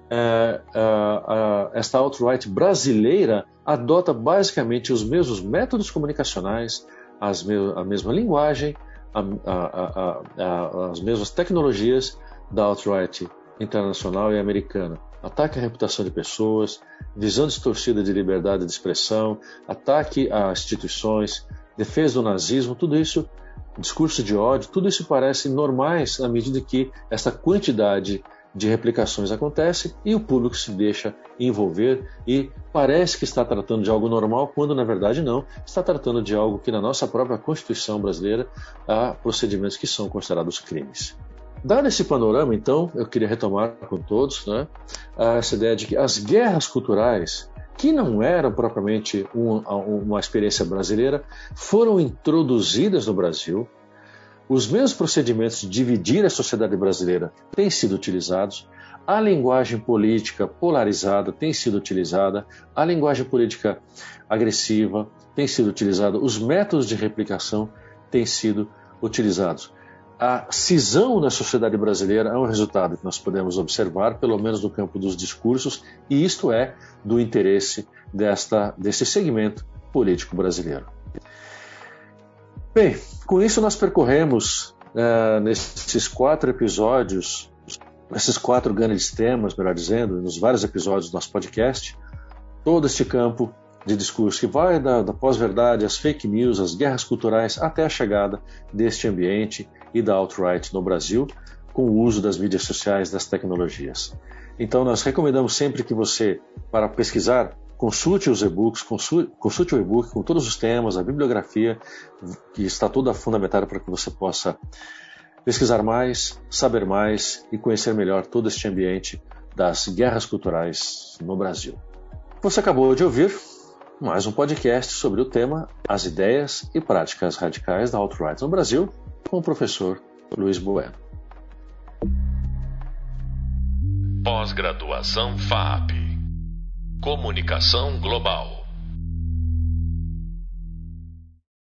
é, 0.10 0.62
é, 0.74 0.80
é, 0.80 1.80
esta 1.80 1.98
alt-right 1.98 2.48
brasileira 2.50 3.46
adota 3.66 4.14
basicamente 4.14 4.94
os 4.94 5.04
mesmos 5.04 5.42
métodos 5.42 5.92
comunicacionais, 5.92 6.88
me 7.46 7.56
a 7.76 7.84
mesma 7.84 8.14
linguagem, 8.14 8.76
a, 9.14 10.22
a, 10.38 10.90
as 10.92 11.02
mesmas 11.02 11.30
tecnologias 11.30 12.18
da 12.50 12.64
alt-right 12.64 13.28
internacional 13.60 14.32
e 14.32 14.40
americana 14.40 14.98
ataque 15.22 15.60
à 15.60 15.62
reputação 15.62 16.04
de 16.04 16.12
pessoas, 16.12 16.82
visão 17.16 17.48
distorcida 17.48 18.04
de 18.04 18.14
liberdade 18.14 18.66
de 18.66 18.72
expressão, 18.72 19.40
ataque 19.68 20.32
a 20.32 20.52
instituições, 20.52 21.46
defesa 21.78 22.16
do 22.16 22.24
nazismo, 22.24 22.76
tudo 22.76 22.98
isso, 22.98 23.28
discurso 23.78 24.24
de 24.24 24.36
ódio, 24.36 24.70
tudo 24.70 24.88
isso 24.88 25.06
parece 25.06 25.50
normais 25.50 26.20
à 26.20 26.28
medida 26.28 26.60
que 26.62 26.92
essa 27.10 27.32
quantidade 27.32 28.24
de 28.54 28.68
replicações 28.68 29.32
acontece 29.32 29.96
e 30.04 30.16
o 30.16 30.20
público 30.20 30.58
se 30.58 30.72
deixa 30.72 31.16
envolver 31.40 32.10
e 32.28 32.50
parece 32.74 33.18
que 33.18 33.24
está 33.24 33.46
tratando 33.46 33.84
de 33.84 33.90
algo 33.90 34.10
normal, 34.10 34.48
quando 34.48 34.74
na 34.74 34.84
verdade 34.84 35.22
não, 35.22 35.46
está 35.66 35.84
tratando 35.84 36.22
de 36.22 36.36
algo 36.36 36.60
que 36.60 36.72
na 36.72 36.82
nossa 36.82 37.08
própria 37.08 37.38
Constituição 37.38 38.00
brasileira 38.00 38.48
há 38.88 39.14
procedimentos 39.14 39.78
que 39.78 39.88
são 39.88 40.10
considerados 40.10 40.60
crimes. 40.60 41.16
Dado 41.64 41.90
esse 41.90 42.06
panorama, 42.06 42.56
então, 42.56 42.90
eu 42.96 43.06
queria 43.06 43.28
retomar 43.28 43.72
com 43.72 43.98
todos 43.98 44.48
né, 44.48 44.66
essa 45.18 45.56
ideia 45.56 45.76
de 45.76 45.88
que 45.88 45.98
as 45.98 46.18
guerras 46.18 46.68
culturais, 46.68 47.52
que 47.78 47.92
não 47.92 48.24
eram 48.24 48.52
propriamente 48.52 49.28
uma, 49.36 49.62
uma 49.76 50.20
experiência 50.20 50.64
brasileira, 50.64 51.24
foram 51.56 52.00
introduzidas 52.00 53.08
no 53.08 53.14
Brasil. 53.14 53.68
Os 54.48 54.68
mesmos 54.68 54.94
procedimentos 54.94 55.60
de 55.60 55.70
dividir 55.70 56.26
a 56.26 56.30
sociedade 56.30 56.78
brasileira 56.78 57.34
têm 57.52 57.70
sido 57.70 57.94
utilizados, 57.94 58.68
a 59.06 59.20
linguagem 59.20 59.80
política 59.80 60.48
polarizada 60.48 61.32
tem 61.32 61.52
sido 61.52 61.78
utilizada, 61.78 62.46
a 62.74 62.86
linguagem 62.86 63.26
política 63.26 63.80
agressiva 64.30 65.10
tem 65.36 65.46
sido 65.46 65.70
utilizada, 65.70 66.18
os 66.18 66.40
métodos 66.40 66.88
de 66.88 66.96
replicação 66.96 67.70
têm 68.10 68.26
sido 68.26 68.70
utilizados. 69.02 69.74
A 70.20 70.48
cisão 70.50 71.22
na 71.22 71.30
sociedade 71.30 71.78
brasileira 71.78 72.32
é 72.32 72.38
um 72.38 72.46
resultado 72.46 72.98
que 72.98 73.06
nós 73.06 73.18
podemos 73.18 73.58
observar, 73.58 74.20
pelo 74.20 74.38
menos 74.38 74.62
no 74.62 74.70
campo 74.70 75.00
dos 75.00 75.16
discursos, 75.16 75.82
e 76.10 76.26
isto 76.26 76.52
é 76.52 76.76
do 77.06 77.22
interesse 77.22 77.88
desta, 78.14 78.74
desse 78.78 79.06
segmento 79.06 79.66
político 79.94 80.36
brasileiro. 80.36 80.88
Bem, 82.74 82.98
com 83.26 83.42
isso 83.42 83.62
nós 83.62 83.78
percorremos 83.78 84.76
uh, 84.94 85.40
nesses 85.42 86.06
quatro 86.10 86.50
episódios, 86.50 87.50
esses 88.14 88.38
quatro 88.38 88.74
grandes 88.74 89.12
temas, 89.12 89.56
melhor 89.56 89.74
dizendo, 89.74 90.22
nos 90.22 90.38
vários 90.38 90.66
episódios 90.66 91.10
do 91.10 91.14
nosso 91.14 91.32
podcast, 91.32 91.98
todo 92.62 92.88
este 92.88 93.06
campo 93.06 93.54
de 93.86 93.96
discurso 93.96 94.42
que 94.42 94.48
vai 94.48 94.82
da, 94.82 95.02
da 95.02 95.14
pós-verdade, 95.14 95.86
as 95.86 95.98
fake 95.98 96.28
news, 96.28 96.60
as 96.60 96.76
guerras 96.76 97.06
culturais, 97.06 97.58
até 97.58 97.86
a 97.86 97.90
chegada 97.90 98.42
deste 98.74 99.08
ambiente 99.08 99.70
e 99.94 100.02
da 100.02 100.14
alt-right 100.14 100.74
no 100.74 100.82
Brasil, 100.82 101.28
com 101.74 101.84
o 101.84 102.02
uso 102.02 102.22
das 102.22 102.38
mídias 102.38 102.64
sociais, 102.64 103.12
das 103.12 103.26
tecnologias. 103.26 104.16
Então, 104.58 104.84
nós 104.84 105.04
recomendamos 105.04 105.56
sempre 105.56 105.84
que 105.84 105.94
você, 105.94 106.40
para 106.72 106.90
pesquisar, 106.90 107.56
Consulte 107.80 108.30
os 108.30 108.42
e-books, 108.42 108.84
consulte, 108.84 109.74
o 109.74 109.80
e-book 109.80 110.10
com 110.12 110.22
todos 110.22 110.46
os 110.46 110.58
temas, 110.58 110.98
a 110.98 111.02
bibliografia, 111.02 111.80
que 112.54 112.66
está 112.66 112.90
toda 112.90 113.14
fundamentada 113.14 113.66
para 113.66 113.80
que 113.80 113.90
você 113.90 114.12
possa 114.12 114.58
pesquisar 115.46 115.82
mais, 115.82 116.38
saber 116.50 116.86
mais 116.86 117.48
e 117.54 117.58
conhecer 117.58 117.94
melhor 117.94 118.26
todo 118.26 118.50
este 118.50 118.68
ambiente 118.68 119.24
das 119.56 119.88
guerras 119.88 120.26
culturais 120.26 121.18
no 121.22 121.38
Brasil. 121.38 121.80
Você 122.42 122.60
acabou 122.60 122.94
de 122.94 123.06
ouvir 123.06 123.34
mais 124.02 124.26
um 124.26 124.32
podcast 124.34 124.92
sobre 124.92 125.22
o 125.22 125.26
tema 125.30 125.70
As 125.88 126.04
ideias 126.04 126.70
e 126.76 126.82
práticas 126.82 127.38
radicais 127.38 127.92
da 127.92 127.98
alt-right 127.98 128.42
no 128.42 128.50
Brasil, 128.50 128.90
com 129.28 129.38
o 129.38 129.42
professor 129.42 130.02
Luiz 130.38 130.58
Bueno. 130.58 130.94
Pós-graduação 134.24 135.38
FAP 135.38 135.92
Comunicação 137.02 138.00
Global. 138.00 138.59